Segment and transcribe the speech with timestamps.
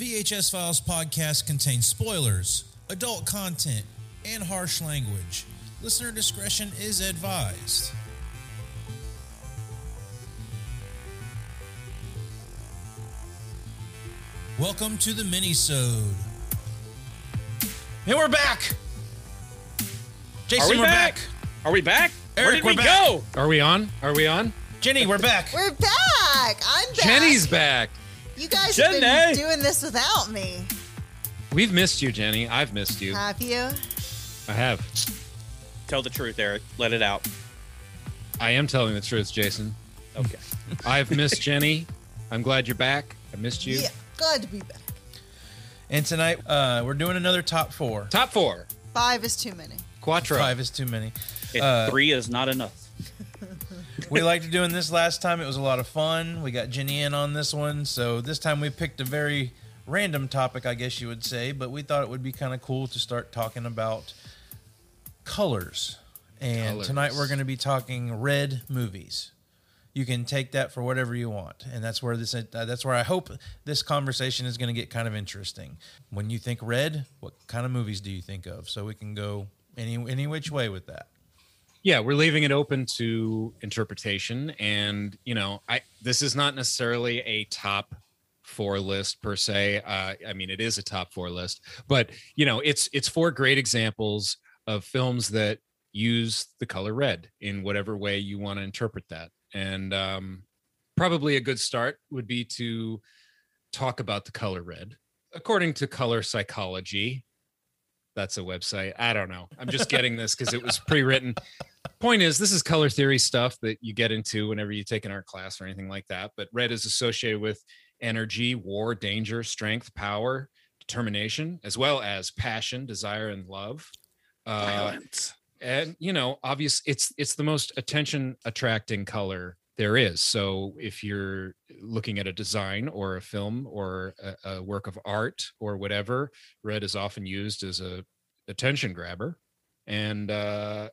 [0.00, 3.84] VHS Files podcast contains spoilers, adult content,
[4.24, 5.44] and harsh language.
[5.82, 7.92] Listener discretion is advised.
[14.58, 16.14] Welcome to the mini-sode.
[18.06, 18.74] And we're back.
[20.48, 21.14] Jason, Are we we're back?
[21.16, 21.20] back.
[21.64, 22.10] Are we back?
[22.36, 23.06] Eric, Where did we're we back.
[23.06, 23.24] go?
[23.36, 23.90] Are we on?
[24.02, 24.52] Are we on?
[24.80, 25.50] Jenny, we're back.
[25.52, 26.62] We're back.
[26.66, 26.94] I'm back.
[27.04, 27.90] Jenny's back.
[28.40, 29.34] You guys have been Jenny.
[29.34, 30.64] doing this without me.
[31.52, 32.48] We've missed you, Jenny.
[32.48, 33.14] I've missed you.
[33.14, 33.68] Have you?
[34.48, 34.80] I have.
[35.88, 36.62] Tell the truth, Eric.
[36.78, 37.28] Let it out.
[38.40, 39.74] I am telling the truth, Jason.
[40.16, 40.38] Okay.
[40.86, 41.86] I've missed Jenny.
[42.30, 43.14] I'm glad you're back.
[43.34, 43.76] I missed you.
[43.80, 43.88] Yeah.
[44.16, 44.80] Glad to be back.
[45.90, 48.06] And tonight, uh, we're doing another top four.
[48.08, 48.64] Top four.
[48.94, 49.74] Five is too many.
[50.00, 50.38] Quattro.
[50.38, 51.12] Five is too many.
[51.60, 52.89] Uh, three is not enough.
[54.10, 55.40] We liked doing this last time.
[55.40, 56.42] It was a lot of fun.
[56.42, 57.84] We got Jenny in on this one.
[57.84, 59.52] So this time we picked a very
[59.86, 62.60] random topic, I guess you would say, but we thought it would be kind of
[62.60, 64.12] cool to start talking about
[65.24, 65.98] colors.
[66.40, 66.86] And Colors.
[66.86, 69.32] tonight we're going to be talking red movies.
[69.92, 72.94] You can take that for whatever you want, and that's where this uh, that's where
[72.94, 73.28] I hope
[73.64, 75.78] this conversation is going to get kind of interesting.
[76.10, 78.70] When you think red, what kind of movies do you think of?
[78.70, 81.08] So we can go any any which way with that.
[81.82, 87.20] Yeah we're leaving it open to interpretation and you know i this is not necessarily
[87.20, 87.94] a top
[88.42, 92.44] four list per se uh, i mean it is a top four list but you
[92.44, 95.58] know it's it's four great examples of films that
[95.92, 100.42] use the color red in whatever way you want to interpret that and um,
[100.96, 103.00] probably a good start would be to
[103.72, 104.96] talk about the color red.
[105.34, 107.24] According to color psychology
[108.20, 108.92] that's a website.
[108.98, 109.48] I don't know.
[109.58, 111.34] I'm just getting this because it was pre-written.
[112.00, 115.12] Point is this is color theory stuff that you get into whenever you take an
[115.12, 117.62] art class or anything like that but red is associated with
[118.00, 120.48] energy war danger strength power
[120.80, 123.90] determination as well as passion desire and love.
[124.46, 125.34] Uh, Violence.
[125.60, 130.20] and you know obvious it's it's the most attention attracting color there is.
[130.20, 134.98] So if you're looking at a design or a film or a, a work of
[135.06, 136.30] art or whatever
[136.62, 138.04] red is often used as a
[138.50, 139.38] attention grabber
[139.86, 140.88] and uh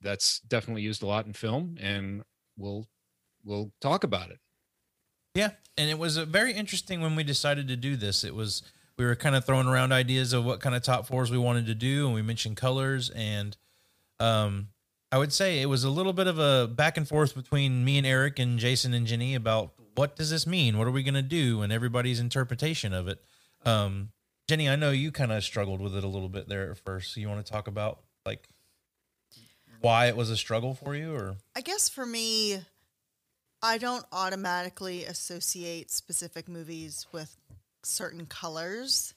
[0.00, 2.22] that's definitely used a lot in film and
[2.56, 2.86] we'll
[3.44, 4.38] we'll talk about it
[5.34, 8.24] Yeah, and it was uh, very interesting when we decided to do this.
[8.24, 8.62] It was
[8.98, 11.66] we were kind of throwing around ideas of what kind of top fours we wanted
[11.66, 13.56] to do, and we mentioned colors, and
[14.18, 14.68] um,
[15.12, 17.98] I would say it was a little bit of a back and forth between me
[17.98, 21.14] and Eric and Jason and Jenny about what does this mean, what are we going
[21.14, 23.22] to do, and everybody's interpretation of it.
[23.64, 24.10] Um,
[24.50, 27.14] Jenny, I know you kind of struggled with it a little bit there at first.
[27.14, 28.48] So you want to talk about like
[29.80, 32.58] why it was a struggle for you, or I guess for me,
[33.62, 37.36] I don't automatically associate specific movies with
[37.84, 39.14] certain colors.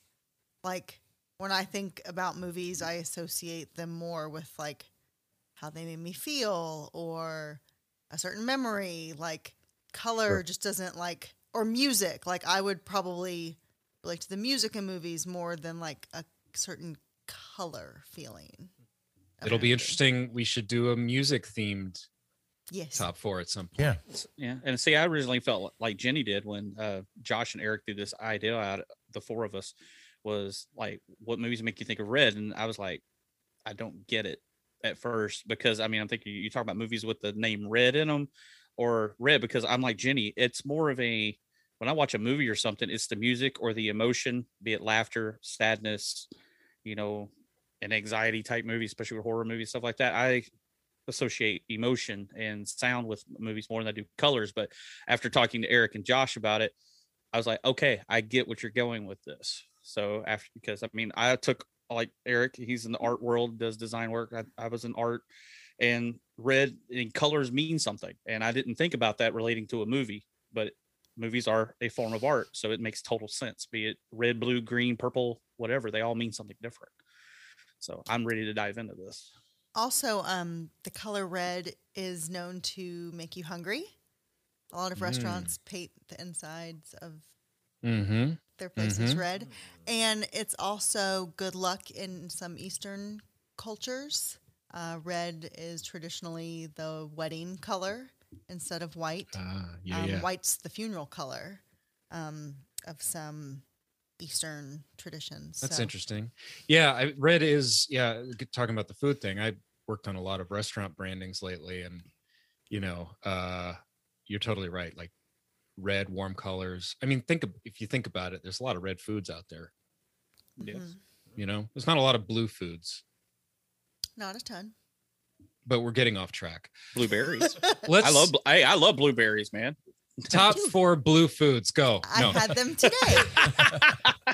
[0.64, 1.02] Like
[1.40, 4.86] when I think about movies, I associate them more with like
[5.56, 7.60] how they made me feel or
[8.12, 9.16] a certain memory.
[9.18, 9.56] Like
[9.94, 10.44] color Sure.
[10.44, 12.28] just doesn't like, or music.
[12.28, 13.58] Like I would probably
[14.04, 16.98] relate to the music in movies more than like a certain
[17.28, 18.70] color feeling.
[19.42, 22.08] of it'll be interesting we should do a music themed
[22.72, 22.98] Yes.
[22.98, 23.96] top four at some point yeah,
[24.38, 24.56] Yeah.
[24.64, 28.14] And see, I originally felt like Jenny did when uh, Josh and Eric threw this
[28.22, 28.82] idea out,
[29.12, 29.74] the four of us,
[30.24, 32.36] was like, what movies make you think of red?
[32.36, 33.04] And I was like,
[33.66, 34.40] I don't get it
[34.84, 37.96] at first because I mean, I'm thinking you talk about movies with the name red
[37.98, 38.30] in them
[38.78, 41.38] or red because I'm like Jenny, it's more of a,
[41.84, 44.82] when I watch a movie or something, it's the music or the emotion, be it
[44.82, 46.30] laughter, sadness,
[46.86, 47.30] you know,
[47.82, 50.16] an anxiety type movie, especially with horror movies, stuff like that.
[50.16, 50.44] I
[51.10, 54.54] associate emotion and sound with movies more than I do colors.
[54.54, 54.72] But
[55.10, 56.72] after talking to Eric and Josh about it,
[57.34, 59.62] I was like, okay, I get what you're going with this.
[59.82, 63.76] So after because I mean, I took like Eric, he's in the art world, does
[63.76, 64.34] design work.
[64.34, 65.24] I, I was in art
[65.82, 68.14] and red and colors mean something.
[68.26, 70.72] And I didn't think about that relating to a movie, but
[71.18, 72.48] movies are a form of art.
[72.54, 76.32] So it makes total sense, be it red, blue, green, purple, whatever, they all mean
[76.32, 76.92] something different.
[77.80, 79.32] So I'm ready to dive into this.
[79.76, 83.86] Also, um, the color red is known to make you hungry.
[84.72, 85.04] A lot of Mm.
[85.04, 87.22] restaurants paint the insides of
[87.84, 89.18] mm-hmm their places Mhm.
[89.18, 89.48] red,
[89.88, 93.22] and it's also good luck in some Eastern
[93.58, 94.38] cultures.
[94.74, 98.10] Uh, red is traditionally the wedding color
[98.50, 99.28] instead of white.
[99.36, 100.22] Ah, yeah, um, yeah.
[100.22, 101.62] White's the funeral color
[102.12, 102.56] um,
[102.88, 103.64] of some
[104.20, 105.60] Eastern traditions.
[105.62, 106.32] That's so- interesting.
[106.68, 108.24] Yeah, I, red is yeah.
[108.52, 109.54] Talking about the food thing, I
[109.88, 112.02] worked on a lot of restaurant brandings lately, and
[112.70, 113.74] you know, uh,
[114.28, 114.96] you're totally right.
[114.98, 115.12] Like
[115.78, 116.96] red, warm colors.
[117.02, 119.30] I mean, think of, if you think about it, there's a lot of red foods
[119.30, 119.74] out there.
[120.64, 120.78] Yes.
[120.78, 120.96] Mhm.
[121.36, 123.04] You know, there's not a lot of blue foods,
[124.16, 124.74] Not a ton.
[125.68, 126.70] But we're getting off track.
[126.96, 127.58] Blueberries.
[127.88, 128.30] Let's I love.
[128.46, 129.76] I I love blueberries, man.
[130.30, 131.72] top four blue foods.
[131.72, 132.02] Go.
[132.14, 132.32] I no.
[132.32, 132.94] had them today.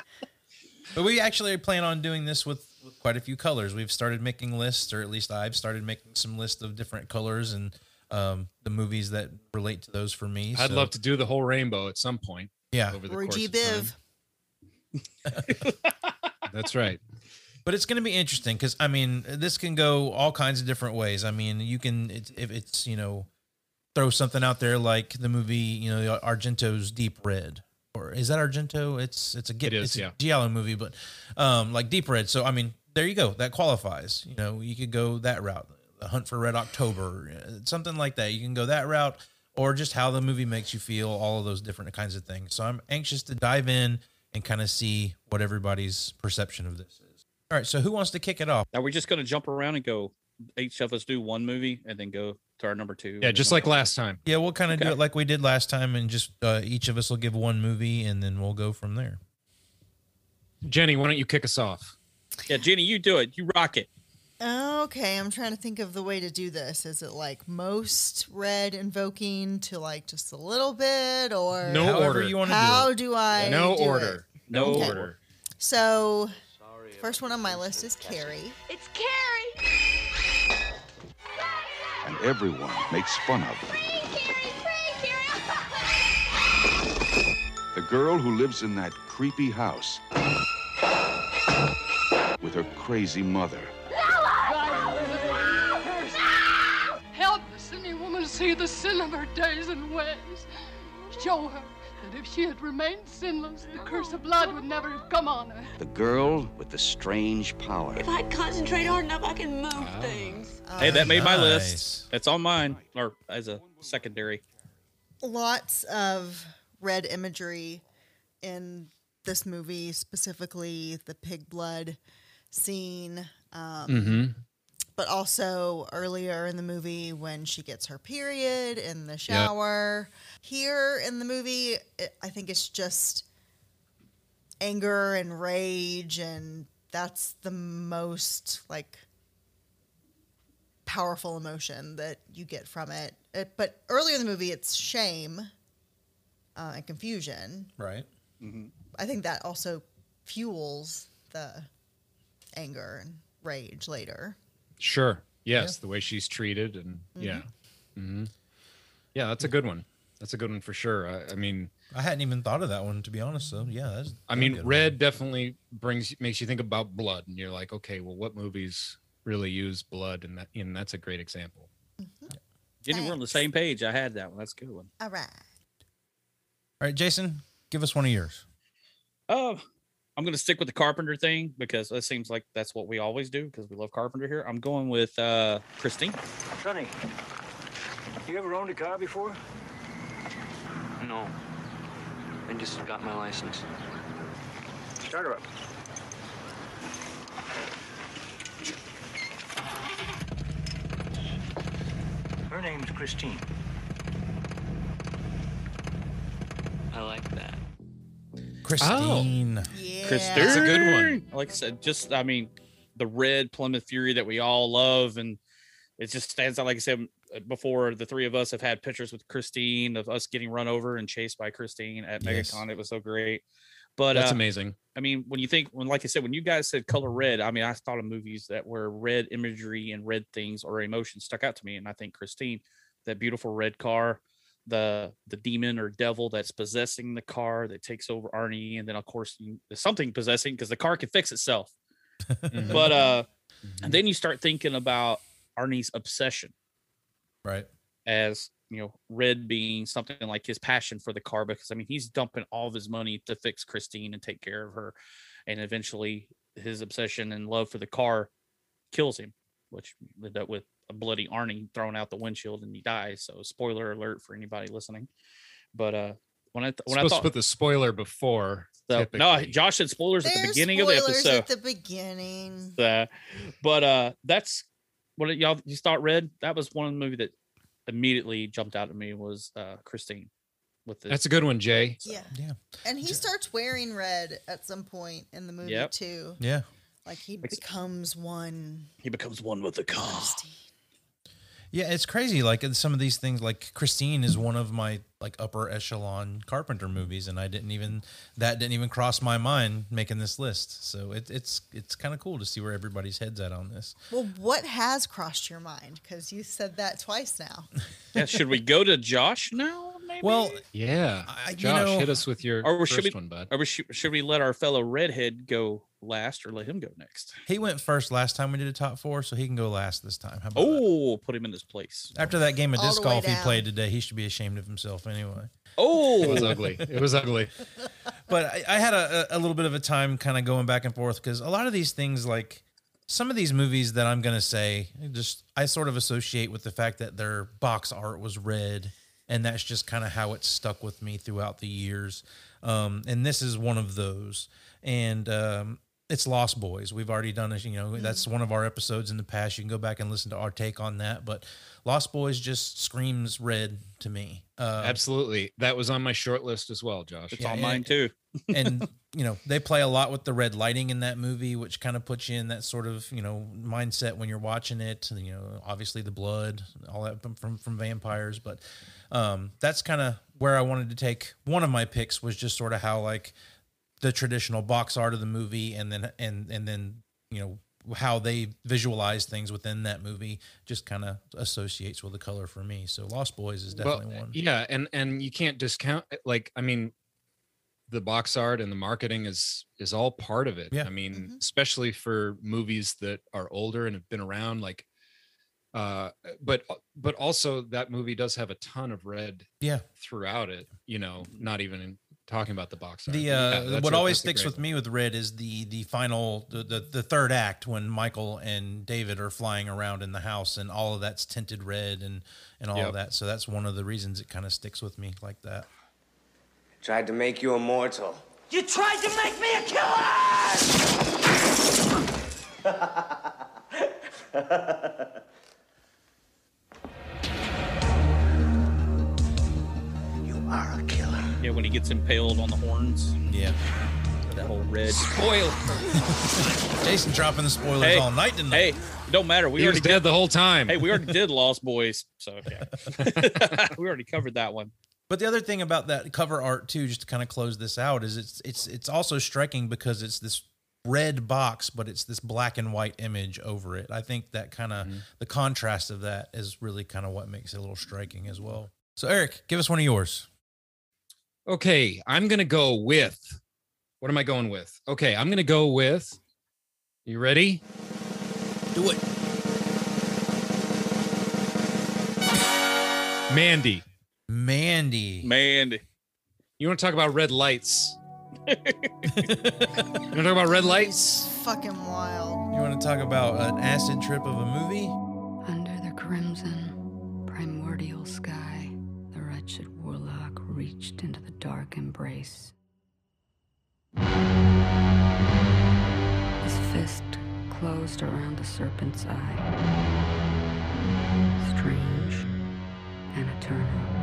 [0.94, 3.74] But we actually plan on doing this with, with quite a few colors.
[3.74, 7.52] We've started making lists, or at least I've started making some lists of different colors
[7.52, 7.72] and
[8.10, 10.56] um, the movies that relate to those for me.
[10.58, 12.92] I'd So, love to do the whole rainbow at some point yeah.
[12.92, 13.46] over the Roy course G.
[13.46, 13.92] Biv.
[16.52, 16.98] That's right.
[17.64, 20.66] But it's going to be interesting because I mean, this can go all kinds of
[20.66, 21.24] different ways.
[21.24, 23.26] I mean, you can it's, if it's you know
[23.94, 27.62] throw something out there like the movie you know Argento's Deep Red,
[27.94, 29.00] or is that Argento?
[29.00, 30.12] It's it's a It is, it's a.
[30.18, 30.94] Giallo movie, but
[31.36, 32.28] um like Deep Red.
[32.28, 33.30] So I mean, there you go.
[33.30, 34.24] That qualifies.
[34.28, 35.68] You know, you could go that route.
[36.00, 38.32] The Hunt for Red October, uh, something like that.
[38.32, 39.16] You can go that route,
[39.54, 41.10] or just how the movie makes you feel.
[41.10, 42.54] All of those different kinds of things.
[42.54, 43.98] So I'm anxious to dive in
[44.32, 47.09] and kind of see what everybody's perception of this is.
[47.52, 48.68] All right, so who wants to kick it off?
[48.74, 50.12] Are we just gonna jump around and go?
[50.56, 53.18] Each of us do one movie and then go to our number two.
[53.20, 54.20] Yeah, just then like last time.
[54.24, 56.86] Yeah, we'll kind of do it like we did last time, and just uh, each
[56.88, 59.18] of us will give one movie, and then we'll go from there.
[60.68, 61.96] Jenny, why don't you kick us off?
[62.48, 63.36] Yeah, Jenny, you do it.
[63.36, 63.88] You rock it.
[64.40, 66.86] Okay, I'm trying to think of the way to do this.
[66.86, 72.22] Is it like most red invoking to like just a little bit, or No order.
[72.22, 72.96] you want to do how it.
[72.96, 73.48] do I?
[73.50, 73.86] no do it?
[73.86, 74.26] order.
[74.48, 74.88] No Okay.
[74.88, 75.18] order.
[75.58, 76.30] So,
[77.00, 78.52] first one on my list is Carrie.
[78.68, 79.66] It's Carrie!
[82.06, 83.66] and everyone makes fun of her.
[83.68, 83.78] Free,
[84.12, 84.52] Carrie!
[84.60, 85.08] Free,
[87.08, 87.36] Carrie!
[87.74, 89.98] The girl who lives in that creepy house
[92.42, 93.62] with her crazy mother.
[97.12, 100.46] Help the sinning woman see the sin of her days and ways.
[101.18, 101.62] Show her
[102.02, 105.50] that if she had remained sinless, the curse of blood would never have come on
[105.50, 105.64] her.
[105.78, 107.94] The girl with the strange power.
[107.98, 110.62] If I concentrate hard enough, I can move things.
[110.78, 112.08] Hey, that made my list.
[112.12, 114.42] It's on mine, or as a secondary.
[115.22, 116.44] lots of
[116.80, 117.82] red imagery
[118.42, 118.88] in
[119.24, 121.98] this movie, specifically the pig blood
[122.50, 124.24] scene, um, Mm-hmm.
[125.00, 130.10] But also earlier in the movie when she gets her period in the shower.
[130.42, 133.24] Here in the movie, it, I think it's just
[134.60, 138.98] anger and rage, and that's the most like
[140.84, 143.14] powerful emotion that you get from it.
[143.32, 145.40] it but earlier in the movie, it's shame
[146.56, 147.72] uh, and confusion.
[147.78, 148.04] Right.
[148.98, 149.82] I think that also
[150.26, 151.62] fuels the
[152.54, 154.36] anger and rage later.
[154.80, 155.22] Sure.
[155.44, 157.42] Yes, the way she's treated, and yeah,
[157.94, 158.24] hmm
[159.14, 159.84] yeah, that's a good one.
[160.20, 161.08] That's a good one for sure.
[161.08, 163.50] I, I mean, I hadn't even thought of that one to be honest.
[163.50, 164.14] So yeah, that's.
[164.28, 168.00] I mean, good red definitely brings makes you think about blood, and you're like, okay,
[168.00, 170.24] well, what movies really use blood?
[170.24, 171.68] And that, and that's a great example.
[172.82, 173.82] Jenny, we're on the same page.
[173.82, 174.38] I had that one.
[174.38, 174.86] That's a good one.
[175.00, 175.28] All right.
[176.80, 178.46] All right, Jason, give us one of yours.
[179.28, 179.60] Oh,
[180.20, 183.30] I'm gonna stick with the Carpenter thing because it seems like that's what we always
[183.30, 184.44] do because we love Carpenter here.
[184.46, 186.12] I'm going with uh Christine.
[186.62, 186.86] Sonny,
[188.28, 189.34] you ever owned a car before?
[191.08, 191.26] No.
[192.50, 193.64] I just got my license.
[194.98, 195.42] Start her up.
[202.50, 203.38] Her name's Christine.
[206.92, 207.59] I like that.
[208.70, 209.62] Christine.
[209.76, 210.06] Yeah.
[210.08, 210.34] Christine.
[210.36, 211.22] That's a good one.
[211.32, 212.48] Like I said, just I mean,
[212.96, 215.38] the red Plymouth Fury that we all love, and
[215.98, 216.66] it just stands out.
[216.66, 220.08] Like I said uh, before, the three of us have had pictures with Christine of
[220.08, 222.50] us getting run over and chased by Christine at Yes.
[222.52, 222.70] MegaCon.
[222.70, 223.42] It was so great.
[223.96, 224.76] But That's uh, amazing.
[224.96, 227.40] I mean, when you think, when like I said, when you guys said color red,
[227.40, 231.24] I mean, I thought of movies that were red imagery and red things or emotions
[231.24, 232.60] stuck out to me, and I think Christine,
[233.06, 234.20] that beautiful red car,
[234.66, 238.96] the the demon or devil that's possessing the car that takes over Arnie, and then
[238.96, 241.72] of course you, something possessing because the car can fix itself.
[242.52, 242.72] Mhm.
[242.72, 243.24] But uh,
[243.82, 245.20] and then you start thinking about
[245.58, 246.52] Arnie's obsession
[247.44, 247.66] Right.
[248.06, 251.86] as you know, red being something like his passion for the car because I mean
[251.88, 254.94] he's dumping all of his money to fix Christine and take care of her,
[255.46, 258.30] and eventually his obsession and love for the car
[258.92, 259.32] kills him,
[259.70, 263.22] which ended up with a bloody Arnie thrown out the windshield and he dies.
[263.22, 265.08] So spoiler alert for anybody listening.
[265.74, 266.12] But uh,
[266.52, 268.66] when I th- when I thought to put the spoiler before.
[268.90, 269.40] so, no.
[269.44, 271.36] Josh said spoilers at the There's beginning of the spoilers episode.
[271.38, 272.74] at the beginning.
[272.78, 273.06] Uh,
[273.62, 274.64] but uh, that's
[275.16, 276.02] what y'all you thought.
[276.02, 276.28] Red.
[276.42, 277.30] That was one of the movie that
[277.86, 280.28] immediately jumped out at me was uh, Christine.
[280.86, 281.98] with the That's a good one, Jay.
[282.04, 282.22] Yeah.
[282.36, 282.52] Yeah.
[282.84, 285.90] And he starts wearing red at some point in the movie Yep.
[285.92, 286.34] too.
[286.40, 286.62] Yeah.
[287.06, 288.86] Like he becomes one.
[288.98, 290.20] he becomes one with the car.
[291.72, 292.42] Yeah, it's crazy.
[292.42, 296.88] Like some of these things, like Christine is one of my like upper echelon Carpenter
[296.88, 298.02] movies, and I didn't even
[298.36, 300.88] that didn't even cross my mind making this list.
[300.90, 303.94] So it, it's it's kind of cool to see where everybody's heads at on this.
[304.10, 306.00] Well, what has crossed your mind?
[306.02, 307.64] Because you said that twice now.
[308.12, 309.92] Yeah, should we go to Josh now?
[310.04, 310.22] Maybe?
[310.24, 311.22] Well, Yeah.
[311.28, 313.46] I- you Josh, know- hit us with your or first should we, one, bud.
[313.52, 317.32] or should, should we let our fellow redhead go last, or let him go next?
[317.46, 320.02] He went first last time we did a top four, so he can go last
[320.02, 320.40] this time.
[320.42, 320.78] How about that?
[320.82, 322.12] Oh, put him in his place.
[322.18, 324.26] After that game of All disc the way golf he played today, he should be
[324.26, 325.48] ashamed of himself anyway.
[325.78, 326.76] Oh, It was ugly.
[326.78, 327.48] It was ugly.
[328.28, 330.84] but I, I had a, a little bit of a time kind of going back
[330.84, 332.62] and forth because a lot of these things, like
[333.06, 336.70] some of these movies that I'm gonna say, just I sort of associate with the
[336.70, 338.92] fact that their box art was red,
[339.28, 342.22] and that's just kind of how it stuck with me throughout the years.
[342.62, 344.48] Um, and this is one of those,
[344.82, 345.78] and um,
[346.10, 346.92] it's Lost Boys.
[346.92, 347.64] We've already done it.
[347.64, 349.56] You know, that's one of our episodes in the past.
[349.56, 351.24] You can go back and listen to our take on that.
[351.24, 351.44] But
[351.84, 354.42] Lost Boys just screams red to me.
[354.58, 355.52] Uh, Absolutely.
[355.58, 357.32] That was on my short list as well, Josh.
[357.32, 358.10] it's Yeah, on and- mine too.
[358.54, 358.86] and
[359.16, 361.96] you know they play a lot with the red lighting in that movie which kind
[361.96, 365.32] of puts you in that sort of you know mindset when you're watching it you
[365.32, 368.60] know obviously the blood all that from from, from vampires but
[369.10, 372.56] um that's kind of where i wanted to take one of my picks was just
[372.56, 373.32] sort of how like
[374.00, 377.58] the traditional box art of the movie and then and and then you know
[377.94, 382.62] how they visualize things within that movie just kind of associates with the color for
[382.62, 386.52] me so lost boys is Well, definitely one Yeah, and and you can't discount like
[386.56, 386.92] I mean
[387.88, 390.68] the box art and the marketing is is all part of it.
[390.72, 390.84] Yeah.
[390.84, 391.38] I mean, Mhm.
[391.40, 394.86] especially for movies that are older and have been around like
[395.74, 396.64] uh but
[396.96, 401.24] but also that movie does have a ton of red yeah throughout it, you know,
[401.32, 401.98] not even in
[402.30, 403.12] talking about the box art.
[403.12, 405.82] The uh, that's what a- always sticks great with me with Red is the the
[405.82, 410.20] final the, the the third act when Michael and David are flying around in the
[410.20, 412.22] house and all of that's tinted red and
[412.60, 412.86] and all Yep.
[412.88, 413.12] of that.
[413.14, 415.66] So that's one of the reasons it kind of sticks with me like that.
[416.82, 418.16] Tried to make you immortal.
[418.50, 420.06] You tried to make me a killer!
[430.24, 430.99] You are a killer.
[431.50, 433.52] Yeah, when he gets impaled on the horns, Yeah,
[434.36, 434.94] that whole red.
[434.94, 435.50] Spoil.
[436.84, 438.56] Jason dropping the spoilers Hey, all night tonight.
[438.56, 439.48] Hey, it don't matter.
[439.48, 440.68] We He was already dead the whole time.
[440.68, 444.70] Hey, we already did Lost Boys, so yeah, we already covered that one.
[445.08, 447.78] But the other thing about that cover art too, just to kind of close this
[447.78, 450.42] out, is it's it's it's also striking because it's this
[450.86, 453.90] red box, but it's this black and white image over it.
[453.90, 454.98] I think that kind of mm-hmm.
[455.18, 458.40] the contrast of that is really kind of what makes it a little striking as
[458.40, 458.70] well.
[458.96, 460.28] So Eric, give us one of yours.
[461.48, 463.18] Okay, I'm gonna go with.
[464.00, 464.80] What am I going with?
[464.86, 466.18] Okay, I'm gonna go with.
[467.04, 467.62] You ready?
[468.74, 468.98] Do it.
[473.34, 473.82] Mandy.
[474.28, 475.22] Mandy.
[475.24, 475.80] Mandy.
[476.58, 477.96] You want to talk about red lights?
[478.46, 481.26] you want to talk about red lights?
[481.26, 482.54] It's fucking wild.
[482.54, 484.88] You want to talk about an acid trip of a movie?
[485.50, 486.59] Under the crimson,
[490.80, 492.54] reached into the dark embrace.
[496.42, 497.02] His fist
[497.50, 499.36] closed around the serpent's eye.
[501.54, 502.24] Strange
[503.14, 503.99] and eternal.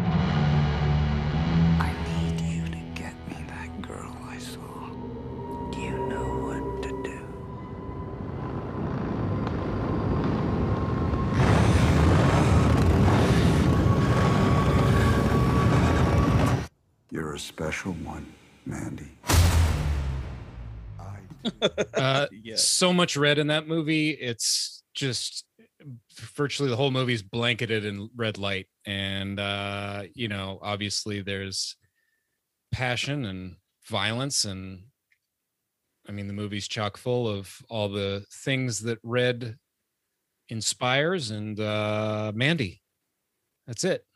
[17.38, 18.26] A special one,
[18.66, 19.12] Mandy.
[21.94, 22.56] Uh, Yeah.
[22.58, 24.10] So much red in that movie.
[24.10, 25.46] It's just
[26.36, 31.78] virtually the whole movie is blanketed in red light, and uh, you know, obviously there's
[32.72, 33.56] passion and
[33.88, 34.86] violence, and
[36.10, 39.58] I mean, the movie's chock full of all the things that red
[40.50, 41.30] inspires.
[41.30, 42.82] And uh, Mandy,
[43.68, 44.07] that's it.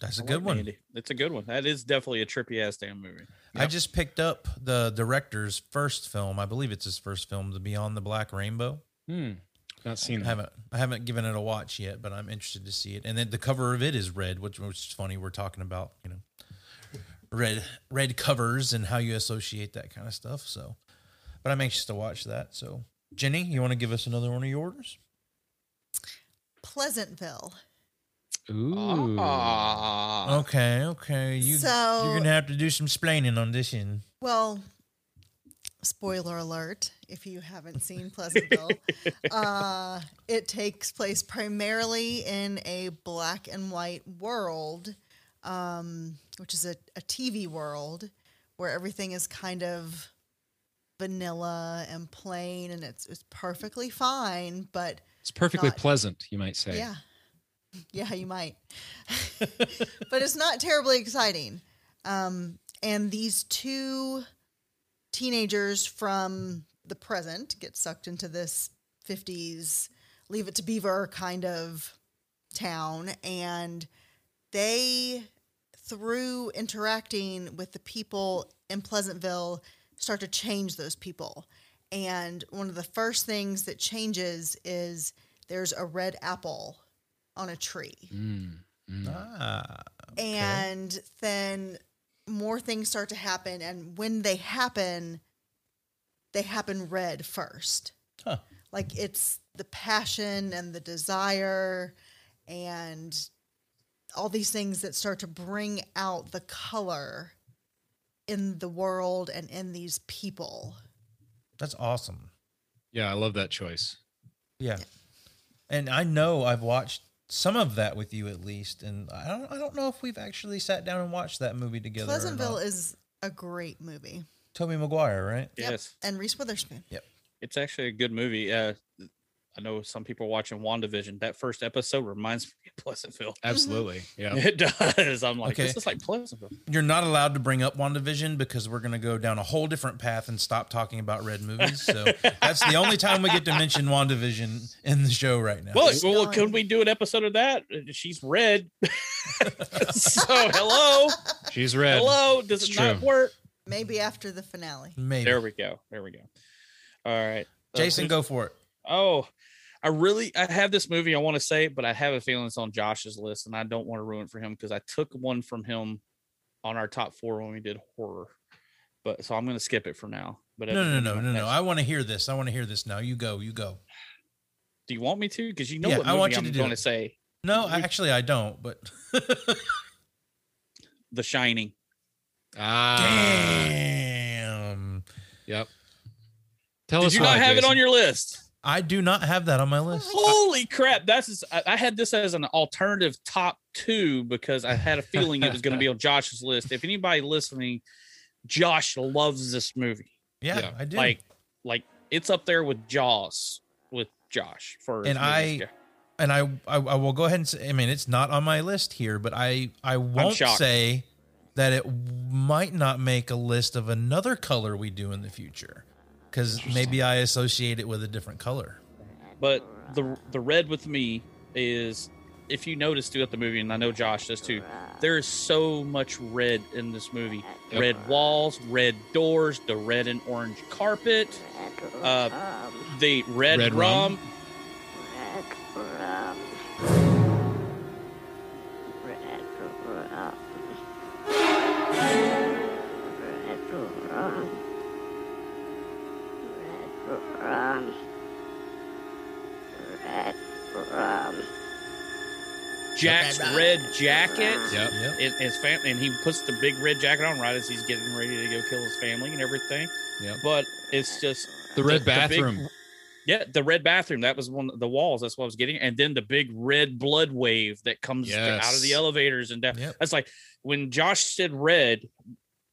[0.00, 0.56] That's a I good like one.
[0.56, 0.78] Mandy.
[0.94, 1.44] It's a good one.
[1.46, 3.24] That is definitely a trippy ass damn movie.
[3.54, 6.38] I just picked up the director's first film.
[6.38, 8.80] I believe it's his first film, The Beyond the Black Rainbow.
[9.08, 9.32] Hmm.
[9.84, 12.72] Not seen I haven't I haven't given it a watch yet, but I'm interested to
[12.72, 13.02] see it.
[13.04, 15.16] And then the cover of it is red, which, which is funny.
[15.16, 16.16] We're talking about you know
[17.32, 20.42] red red covers and how you associate that kind of stuff.
[20.42, 20.76] So,
[21.42, 22.54] but I'm anxious to watch that.
[22.54, 24.98] So, Jenny, you want to give us another one of yours?
[26.62, 27.54] Pleasantville.
[28.50, 29.16] Ooh.
[29.18, 30.38] Ah.
[30.40, 31.36] Okay, okay.
[31.36, 34.02] You So- you're gonna have to do some splaining on this end.
[34.20, 34.60] Well,
[35.82, 38.70] spoiler alert if you haven't seen Pleasantville.
[39.30, 44.94] uh, it takes place primarily in a black and white world,
[45.42, 48.10] um, which is a, a TV world
[48.56, 50.08] where everything is kind of
[50.98, 56.56] vanilla and plain and it's, it's perfectly fine, but It's perfectly not- pleasant, you might
[56.56, 56.76] say.
[56.76, 56.96] yeah.
[57.92, 58.56] Yeah, you might.
[59.38, 61.60] but it's not terribly exciting.
[62.04, 64.22] Um, and these two
[65.12, 68.70] teenagers from the present get sucked into this
[69.08, 69.88] 50s
[70.28, 71.92] leave it to beaver kind of
[72.54, 73.86] town and
[74.52, 75.22] they
[75.76, 79.62] through interacting with the people in pleasantville
[79.96, 81.46] start to change those people
[81.92, 85.12] and one of the first things that changes is
[85.48, 86.76] there's a red apple
[87.36, 88.58] on a tree Mm,
[88.90, 89.14] mm.
[89.14, 89.82] Ah.
[90.18, 91.78] and then
[92.26, 95.20] more things start to happen and when they happen
[96.32, 97.92] they happen red first
[98.24, 98.36] Huh.
[98.72, 101.94] like it's the passion and the desire
[102.46, 103.28] and
[104.16, 107.32] all these things that start to bring out the color
[108.26, 110.74] in the world and in these people
[111.58, 112.30] That's awesome.
[112.92, 113.96] Yeah, I love that choice.
[114.58, 114.78] Yeah.
[115.68, 119.52] And I know I've watched some of that with you at least, and I don't
[119.52, 122.06] I don't know if we've actually sat down and watched that movie together.
[122.06, 125.48] pleasantville is a great movie Tobey Maguire, right?
[125.56, 125.70] Yep.
[125.70, 125.96] Yes.
[126.02, 127.04] and reese witherspoon Yep.
[127.42, 128.52] It's actually a good movie.
[128.52, 128.74] Uh,
[129.60, 131.20] I know some people are watching WandaVision.
[131.20, 133.34] That first episode reminds me of Pleasantville.
[133.44, 134.00] Absolutely.
[134.16, 134.34] Yeah.
[134.36, 135.22] It does.
[135.22, 135.64] I'm like, Okay.
[135.64, 136.48] this is like Pleasantville.
[136.70, 139.66] You're not allowed to bring up WandaVision because we're going to go down a whole
[139.66, 141.82] different path and stop talking about red movies.
[141.82, 142.04] So
[142.40, 145.72] that's the only time we get to mention WandaVision in the show right now.
[145.74, 147.64] Well, well, could we do an episode of that?
[147.72, 148.70] Uh, She's red.
[149.90, 151.08] so hello,
[151.52, 151.98] She's red.
[151.98, 152.42] hello.
[152.42, 153.32] Does It's it not work?
[153.66, 155.24] maybe after the finale Maybe.
[155.24, 155.80] There we go.
[155.90, 156.20] There we go.
[157.04, 158.52] All right, Uh, Jason, who's- go for it.
[158.88, 159.28] Oh,
[159.82, 162.46] I really I have this movie I want to say, but I have a feeling
[162.46, 164.80] it's on Josh's list, and I don't want to ruin it for him because I
[164.86, 166.00] took one from him
[166.62, 168.28] on our top four when we did horror.
[169.04, 170.40] But so I'm going to skip it for now.
[170.58, 171.46] But No, no, no, no, no.
[171.46, 172.28] I want to hear this.
[172.28, 172.98] I want to hear this now.
[172.98, 173.40] You go.
[173.40, 173.78] You go.
[174.88, 175.48] Do you want me to?
[175.48, 177.16] Because you know Yeah, what I want you I'm to do going to say.
[177.42, 178.62] No, I, actually, I don't.
[178.62, 178.78] But
[181.12, 181.72] The Shining.
[182.58, 182.98] Ah.
[183.66, 185.04] damn,
[185.46, 185.68] Yep.
[186.88, 188.49] Tell Did us you why, not have it on your list?
[188.62, 190.10] I do not have that on my list.
[190.12, 191.06] Holy crap!
[191.06, 195.02] That's just- I, I had this as an alternative top two because I had a
[195.02, 196.70] feeling it was going to be on Josh's list.
[196.70, 197.80] If anybody listening,
[198.46, 200.10] Josh loves this movie.
[200.42, 200.70] Yeah, Yeah.
[200.78, 200.96] I do.
[200.96, 201.22] Like,
[201.64, 205.60] like it's up there with Jaws with Josh for And I-
[206.18, 208.60] and I, I I will go ahead and say I mean it's not on my
[208.60, 211.04] list here, but I I won't say
[211.54, 211.84] that it
[212.30, 215.84] might not make a list of another color we do in the future
[216.30, 218.80] because maybe I associate it with a different color.
[219.40, 221.22] but the the red with me
[221.54, 222.10] is
[222.48, 224.62] if you notice throughout the movie, and I know Josh does too.
[225.00, 227.44] There is so much red in this movie.
[227.72, 227.80] Yep.
[227.80, 231.40] Red walls, red doors, the red and orange carpet,
[232.02, 232.28] uh,
[232.98, 234.18] the red, Red rum.
[235.76, 235.84] rum.
[251.00, 251.36] Um,
[252.96, 254.56] Jack's red jacket.
[254.58, 254.90] Uh, yep.
[254.92, 255.14] Yep.
[255.20, 258.14] And his family, and he puts the big red jacket on right as he's getting
[258.14, 259.88] ready to go kill his family and everything.
[260.22, 260.36] Yep.
[260.44, 262.68] But it's just The red big- bathroom.
[263.26, 264.20] yeah, the red bathroom.
[264.22, 265.22] That was one of the walls.
[265.22, 265.76] That's what I was getting.
[265.78, 269.78] And then the big red blood wave that comes out of the elevators and down.
[269.78, 269.94] Yep.
[269.98, 270.28] That's like
[270.62, 272.00] when Josh said red.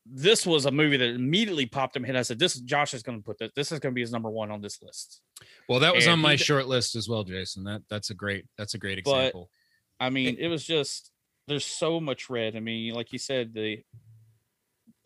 [0.10, 2.16] This was a movie that immediately popped in my head.
[2.16, 3.52] I said, "This Josh is going to put this.
[3.56, 5.22] This is going to be his number one on this list."
[5.68, 7.64] Well, that was And on my he short list as well, Jason.
[7.66, 9.50] That that's a great that's a great But- example.
[10.00, 11.12] I mean, it was just
[11.48, 12.56] there's so much red.
[12.56, 13.82] I mean, like you said, the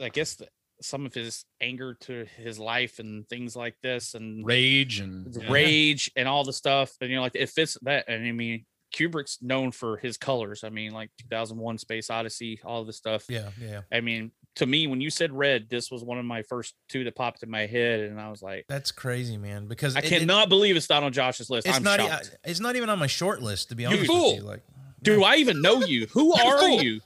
[0.01, 0.47] I guess the,
[0.81, 5.43] some of his anger to his life and things like this, and Rage and the
[5.43, 5.51] yeah.
[5.51, 8.05] rage and all the stuff, and you know, like it fits that.
[8.07, 10.63] And I mean, Kubrick's known for his colors.
[10.63, 13.25] I mean, like 2001: Space Odyssey, all the stuff.
[13.29, 13.81] Yeah, yeah.
[13.91, 17.03] I mean, to me, when you said red, this was one of my first two
[17.05, 19.67] that popped in my head, and I was like, That's crazy, man.
[19.67, 21.67] Because I it- it- cannot believe it's not on Josh's list.
[21.67, 21.99] it's I'm not.
[22.01, 22.35] shocked.
[22.43, 24.31] It's not even on my short list to be You honest fool.
[24.35, 24.47] with you.
[24.47, 24.61] Like,
[25.01, 26.07] Do I even know you?
[26.07, 26.99] Who are you?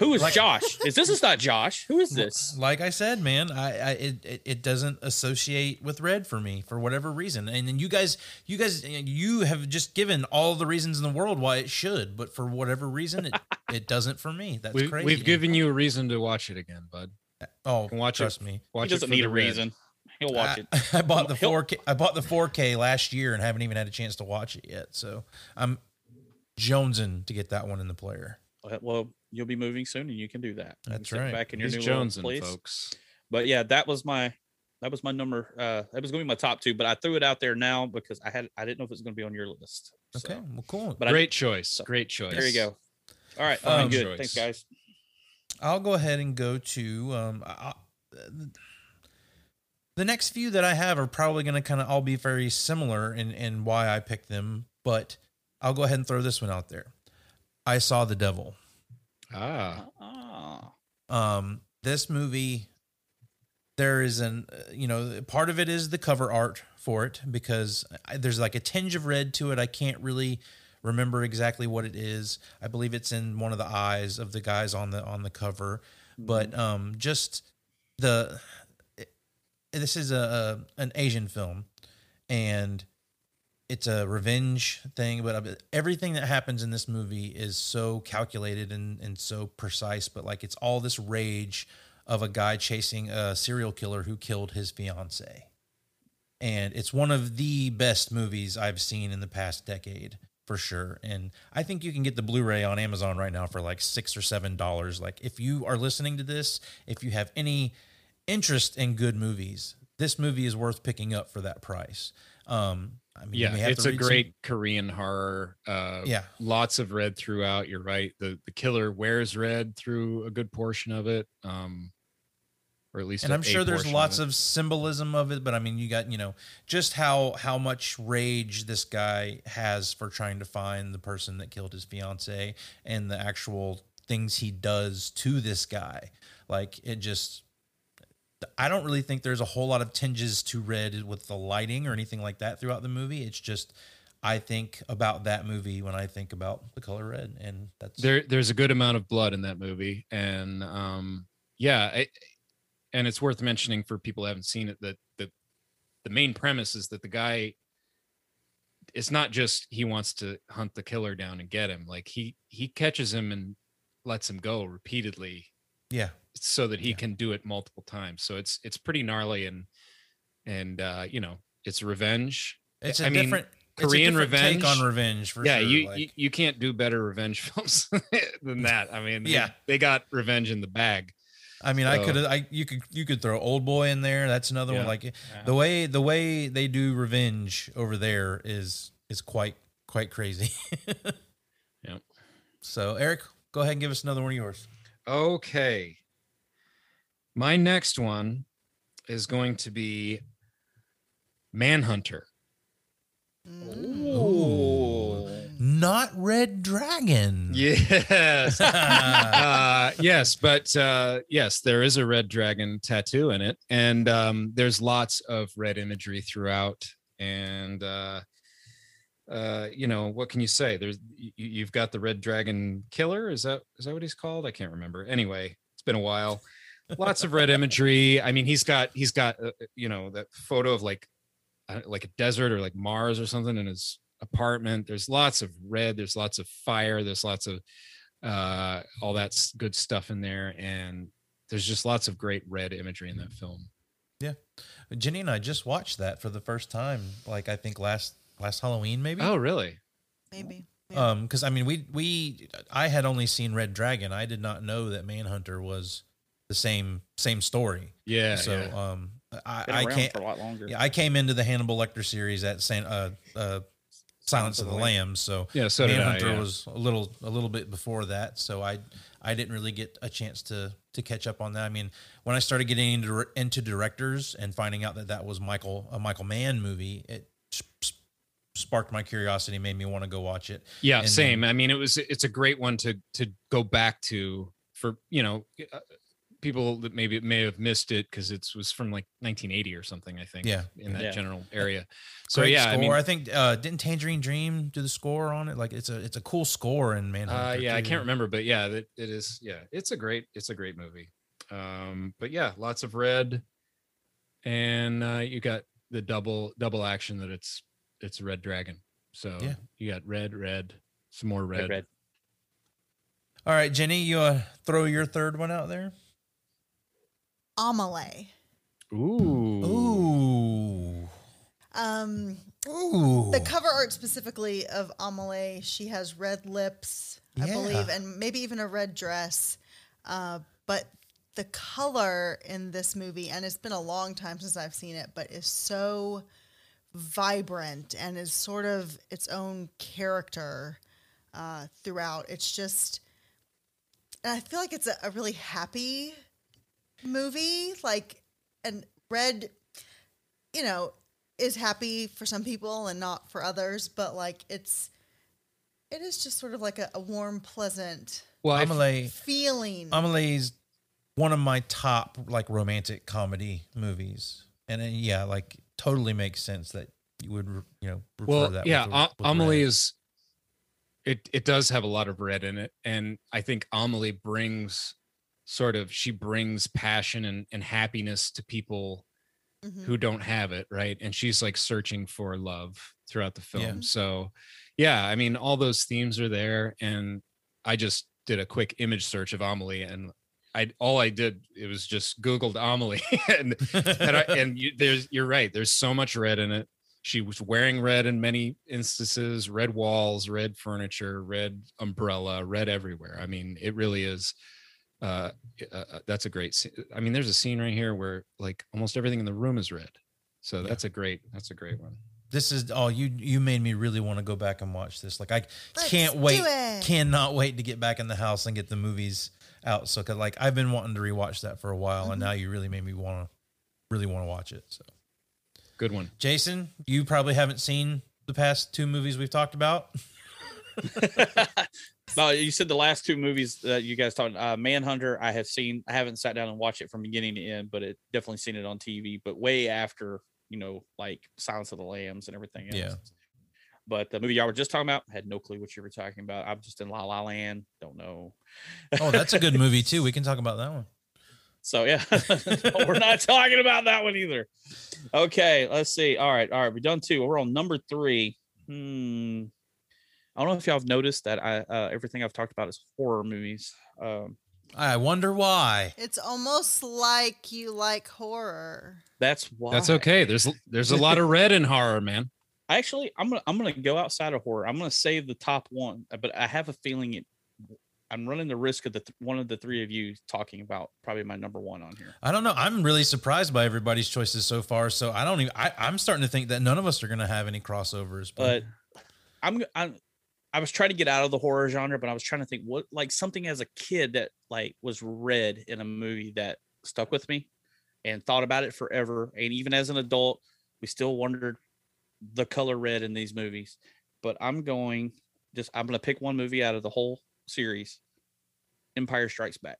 [0.00, 0.78] Who is Like- Josh?
[0.84, 1.84] Is this is not Josh?
[1.86, 2.56] Who is this?
[2.58, 6.62] Like I said, man, I, I it, it it doesn't associate with red for me
[6.66, 7.48] for whatever reason.
[7.48, 11.10] And then you guys, you guys, you have just given all the reasons in the
[11.16, 13.34] world why it should, but for whatever reason, it
[13.72, 14.58] it doesn't for me.
[14.60, 15.06] That's we, crazy.
[15.06, 17.10] we've given you a reason to watch it again, bud.
[17.64, 18.44] oh, You can watch trust it.
[18.44, 18.60] me.
[18.74, 19.44] Watch he it doesn't for need a red.
[19.46, 19.72] reason.
[20.18, 20.94] He'll watch I, it.
[20.94, 21.76] I bought the He'll- 4K.
[21.86, 24.66] I bought the 4K last year and haven't even had a chance to watch it
[24.68, 24.88] yet.
[24.92, 25.24] So
[25.56, 25.78] I'm
[26.58, 28.38] jonesing to get that one in the player.
[28.82, 30.76] Well, you'll be moving soon, and you can do that.
[30.86, 31.32] That's right.
[31.32, 32.40] Back in your He's new little jonesing, place.
[32.40, 32.94] folks.
[33.30, 34.34] But yeah, that was my
[34.82, 35.54] that was my number.
[35.58, 37.54] Uh, that was going to be my top two, but I threw it out there
[37.54, 39.46] now because I had I didn't know if it was going to be on your
[39.46, 39.94] list.
[40.16, 40.96] Okay, well, cool.
[40.98, 41.68] but I, Great choice.
[41.68, 42.32] so- Great choice.
[42.34, 42.76] there you go.
[43.38, 44.04] All right, Um, fine, good.
[44.04, 44.16] choice.
[44.18, 44.64] Thanks, guys.
[45.60, 47.72] I'll go ahead and go to um, I,
[48.12, 48.46] I-
[49.96, 52.48] the next few that I have are probably going to kind of all be very
[52.50, 55.16] similar in in why I picked them, but
[55.60, 56.86] I'll go ahead and throw this one out there.
[57.66, 58.54] I saw the devil.
[59.34, 59.86] Ah.
[60.00, 60.72] Ah,
[61.08, 62.68] Um, this movie,
[63.76, 67.20] there is an uh, you know part of it is the cover art for it
[67.30, 69.58] because I, there's like a tinge of red to it.
[69.58, 70.40] I can't really
[70.82, 72.38] remember exactly what it is.
[72.60, 75.30] I believe it's in one of the eyes of the guys on the on the
[75.30, 75.80] cover,
[76.18, 77.50] but um, just
[77.98, 78.40] the
[78.96, 79.12] it-
[79.72, 81.64] this is a, a an Asian film,
[82.28, 82.84] and
[83.70, 85.22] it's a revenge thing.
[85.22, 90.08] But everything that happens in this movie is so calculated and and so precise.
[90.08, 91.68] But like it's all this rage
[92.06, 95.46] of a guy chasing a serial killer who killed his fiance.
[96.40, 100.98] And it's one of the best movies I've seen in the past decade for sure.
[101.04, 104.16] And I think you can get the Blu-ray on Amazon right now for like six
[104.16, 105.00] or seven dollars.
[105.00, 107.74] Like if you are listening to this, if you have any
[108.26, 112.12] interest in good movies, this movie is worth picking up for that price.
[112.46, 115.56] Um, I mean, Yeah, it's a read some- great Korean horror.
[115.66, 116.24] Uh, Yeah.
[116.38, 117.68] lots of red throughout.
[117.68, 118.12] You're right.
[118.18, 121.92] The the killer wears red through a good portion of it, um,
[122.94, 123.24] or at least.
[123.24, 126.18] and I'm sure there's lots of symbolism of it, but I mean, you got you
[126.18, 126.34] know
[126.66, 131.50] just how how much rage this guy has for trying to find the person that
[131.50, 132.54] killed his fiance,
[132.84, 136.10] and the actual things he does to this guy.
[136.48, 137.42] Like it just,
[138.56, 141.86] I don't really think there's a whole lot of tinges to red with the lighting
[141.86, 143.22] or anything like that throughout the movie.
[143.24, 143.72] It's just.
[144.22, 148.22] I think about that movie when I think about the color red, and that's there.
[148.22, 151.24] There's a good amount of blood in that movie, and um,
[151.58, 152.08] yeah, I,
[152.92, 155.30] and it's worth mentioning for people who haven't seen it that the
[156.04, 157.54] the main premise is that the guy
[158.92, 162.36] it's not just he wants to hunt the killer down and get him like he
[162.48, 163.56] he catches him and
[164.04, 165.46] lets him go repeatedly
[165.90, 169.64] yeah, so that he can do it multiple times so it's it's pretty gnarly and
[170.46, 173.46] and uh you know it's revenge it's I a mean, different
[173.78, 175.68] a Korean revenge on revenge for yeah sure.
[175.68, 177.88] you, like- you you can't do better revenge films
[178.42, 179.50] than that i mean Yeah.
[179.66, 181.12] they, got revenge in the bag
[181.62, 184.28] I mean, I could I you could you could throw Old Boy in there.
[184.28, 184.84] That's another one.
[184.84, 184.88] Yeah.
[184.88, 185.14] Like
[185.44, 190.54] the way the way they do revenge over there is is quite quite crazy.
[191.86, 192.00] Yep.
[192.62, 193.20] So Eric,
[193.52, 194.68] go ahead and give us another one of yours.
[195.06, 195.98] Okay.
[197.34, 198.44] My next one
[199.08, 200.20] is going to be
[201.52, 202.26] Manhunter.
[203.48, 205.28] Ooh.
[205.62, 207.50] Not Red Dragon.
[207.52, 208.60] Yes.
[208.60, 214.52] uh, yes, but uh, yes, there is a red dragon tattoo in it, and um,
[214.54, 216.86] there's lots of red imagery throughout.
[217.18, 218.20] And uh,
[219.30, 220.78] uh, you know, what can you say?
[220.78, 223.28] There's you, you've got the red dragon killer.
[223.28, 224.46] Is that is that what he's called?
[224.46, 225.04] I can't remember.
[225.04, 226.40] Anyway, it's been a while.
[226.98, 228.20] Lots of red imagery.
[228.20, 231.06] I mean, he's got he's got uh, you know that photo of like
[231.68, 234.86] uh, like a desert or like Mars or something in his apartment.
[234.86, 235.96] There's lots of red.
[235.96, 237.02] There's lots of fire.
[237.02, 237.60] There's lots of
[238.22, 241.08] uh, all that good stuff in there, and
[241.48, 243.68] there's just lots of great red imagery in that film.
[244.20, 244.34] Yeah.
[244.96, 248.60] Jenny and I just watched that for the first time, like I think last last
[248.60, 249.22] Halloween, maybe.
[249.22, 249.78] Oh, really?
[250.32, 250.66] Maybe.
[250.94, 254.12] Um, because I mean, we we I had only seen Red Dragon.
[254.12, 256.02] I did not know that Manhunter was
[256.50, 257.94] the same same story.
[258.06, 258.34] Yeah.
[258.34, 258.90] So yeah.
[258.90, 259.12] um,
[259.46, 260.12] I I can't.
[260.12, 260.66] for a lot longer.
[260.66, 263.60] Yeah, I came into the Hannibal Lecter series at San, uh, uh,
[264.26, 265.20] Silence of the Lambs.
[265.20, 266.40] So Yeah, so did I, Manhunter yeah.
[266.40, 268.40] was a little a little bit before that.
[268.40, 268.80] So I
[269.22, 271.64] I didn't really get a chance to to catch up on that.
[271.64, 271.92] I mean,
[272.24, 276.00] when I started getting into into directors and finding out that that was Michael a
[276.00, 277.30] Michael Mann movie, it
[278.56, 280.66] sparked my curiosity, made me want to go watch it.
[280.80, 281.44] yeah, And same.
[281.44, 285.22] I mean, it was it's a great one to to go back to for you
[285.22, 285.46] know.
[286.40, 289.82] Uh, people that maybe may have missed it because it was from like 1980 or
[289.82, 290.18] something.
[290.18, 290.46] I think.
[290.46, 290.62] Yeah.
[290.76, 291.10] in that Yeah.
[291.10, 291.86] general area.
[292.28, 292.72] So Great yeah, score.
[292.74, 295.56] I mean, I think uh, didn't Tangerine Dream do the score on it?
[295.56, 297.60] Like it's a it's a cool score in Uh, Manhunter.
[297.60, 299.38] yeah, I can't remember, but yeah, it, it is.
[299.42, 301.10] Yeah, it's a great, it's a great movie.
[301.50, 303.42] Um, but yeah, lots of red,
[304.44, 307.62] and uh, you got the double double action that it's
[308.00, 308.80] it's Red Dragon.
[309.12, 309.54] So Yeah.
[309.78, 310.74] you got red, red,
[311.10, 311.68] some more red.
[311.68, 311.86] red.
[313.46, 315.92] All right, Jenny, you uh, throw your third one out there.
[317.60, 318.30] Amelie.
[318.92, 321.08] Ooh, Ooh,
[321.74, 323.30] Um, ooh.
[323.30, 328.58] the cover art specifically of Amelie, she has red lips, I believe, and maybe even
[328.58, 329.58] a red dress.
[330.04, 330.84] Uh, but
[331.36, 335.10] the color in this movie, and it's been a long time since I've seen it,
[335.14, 336.24] but is so
[336.94, 340.78] vibrant and is sort of its own character
[341.34, 342.28] uh, throughout.
[342.28, 343.00] It's just,
[344.24, 346.14] and I feel like it's a, a really happy
[347.04, 347.72] movie.
[347.82, 348.22] Like,
[348.64, 349.50] and Red,
[350.54, 350.92] you know,
[351.38, 354.90] is happy for some people and not for others, but like it's,
[355.90, 359.06] it is just sort of like a, a warm, pleasant well, I f- Amelie.
[359.08, 359.88] feeling.
[359.92, 360.52] Amelie's
[361.16, 366.72] one of my top like romantic comedy movies, and then, yeah, like totally makes sense
[366.72, 366.88] that
[367.22, 367.46] you would
[367.80, 368.66] you know refer well, that.
[368.66, 369.68] yeah, with, A- with Amelie red.
[369.68, 369.94] is.
[371.06, 374.94] It it does have a lot of red in it, and I think Amelie brings
[375.50, 379.04] sort of she brings passion and, and happiness to people
[379.64, 379.82] Mhm.
[379.84, 380.96] who don't have it, right?
[381.02, 383.62] And she's like searching for love throughout the film.
[383.62, 383.74] Yeah.
[383.80, 384.32] So,
[384.78, 387.20] yeah, I mean, all those themes are there, and
[387.66, 390.12] I just did a quick image search of Amelie, and
[390.54, 393.02] I all I did it was just Googled Amelie,
[393.38, 395.52] and and, I, and you, there's you're right.
[395.52, 396.66] There's so much red in it.
[397.02, 403.18] She was wearing red in many instances, red walls, red furniture, red umbrella, red everywhere.
[403.20, 404.32] I mean, it really is.
[405.02, 405.30] Uh,
[405.72, 406.54] uh, uh, that's a great.
[406.54, 406.72] scene.
[406.94, 409.72] I mean, there's a scene right here where like almost everything in the room is
[409.72, 409.90] red.
[410.40, 410.68] So Yeah.
[410.68, 411.20] that's a great.
[411.32, 411.96] That's a great one.
[412.30, 415.18] this is oh you you made me really want to go back and watch this.
[415.20, 415.42] Like I
[415.76, 416.82] Let's can't wait, it.
[416.84, 419.30] cannot wait to get back in the house and get the movies
[419.64, 419.88] out.
[419.88, 422.12] So cause like I've been wanting to rewatch that for a while, Mm-hmm.
[422.12, 423.30] and now you really made me want to
[423.90, 424.64] really want to watch it.
[424.68, 424.84] So
[425.78, 426.10] Good one.
[426.18, 429.88] Jason, you probably haven't seen the past two movies we've talked about.
[432.16, 434.36] no, you said the last two movies that you guys talked.
[434.36, 435.84] Uh, Manhunter, I have seen.
[435.88, 438.56] I haven't sat down and watched it from beginning to end, but it definitely seen
[438.56, 439.20] it on TV.
[439.24, 442.76] But way after, you know, like Silence of the Lambs and everything else.
[442.76, 442.94] Yeah.
[443.86, 446.22] But the movie y'all were just talking about had no clue what you were talking
[446.22, 446.46] about.
[446.46, 447.64] I'm just in La La Land.
[447.80, 448.34] Don't know.
[449.00, 450.02] Oh, that's a good movie too.
[450.02, 450.86] We can talk about that one.
[451.62, 452.02] So yeah,
[452.86, 454.48] we're not talking about that one either.
[455.12, 456.16] Okay, let's see.
[456.16, 457.22] All right, all right, we're done two.
[457.22, 458.36] We're on number three.
[458.66, 459.44] Hmm.
[460.40, 462.82] I don't know if y'all have noticed that I uh, everything I've talked about is
[462.96, 463.74] horror movies.
[464.00, 464.38] Um,
[464.74, 465.92] I wonder why.
[465.98, 469.02] it's almost like you like horror.
[469.18, 469.72] that's why.
[469.74, 470.24] That's okay.
[470.24, 472.30] There's there's a lot of red in horror, man.
[472.70, 474.66] Actually, I'm gonna I'm gonna go outside of horror.
[474.66, 477.26] I'm gonna save the top one, uh, but I have a feeling it.
[478.10, 480.90] I'm running the risk of the th- one of the three of you talking about
[481.04, 482.14] probably my number one on here.
[482.22, 482.54] I don't know.
[482.56, 484.88] I'm really surprised by everybody's choices so far.
[484.88, 485.52] So I don't even.
[485.54, 488.32] I, I'm starting to think that none of us are going to have any crossovers.
[488.34, 488.62] but
[489.42, 489.96] I'm I'm
[490.52, 492.46] I was trying to get out of the horror genre, but I was trying to
[492.46, 496.58] think what like something as a kid that like was red in a movie that
[496.84, 497.46] stuck with me
[498.04, 499.32] and thought about it forever.
[499.36, 500.40] And even as an adult,
[500.80, 501.56] we still wondered
[502.34, 503.76] the color red in these movies.
[504.22, 505.12] But I'm going
[505.54, 508.00] just I'm gonna pick one movie out of the whole series.
[508.96, 509.78] Empire Strikes Back.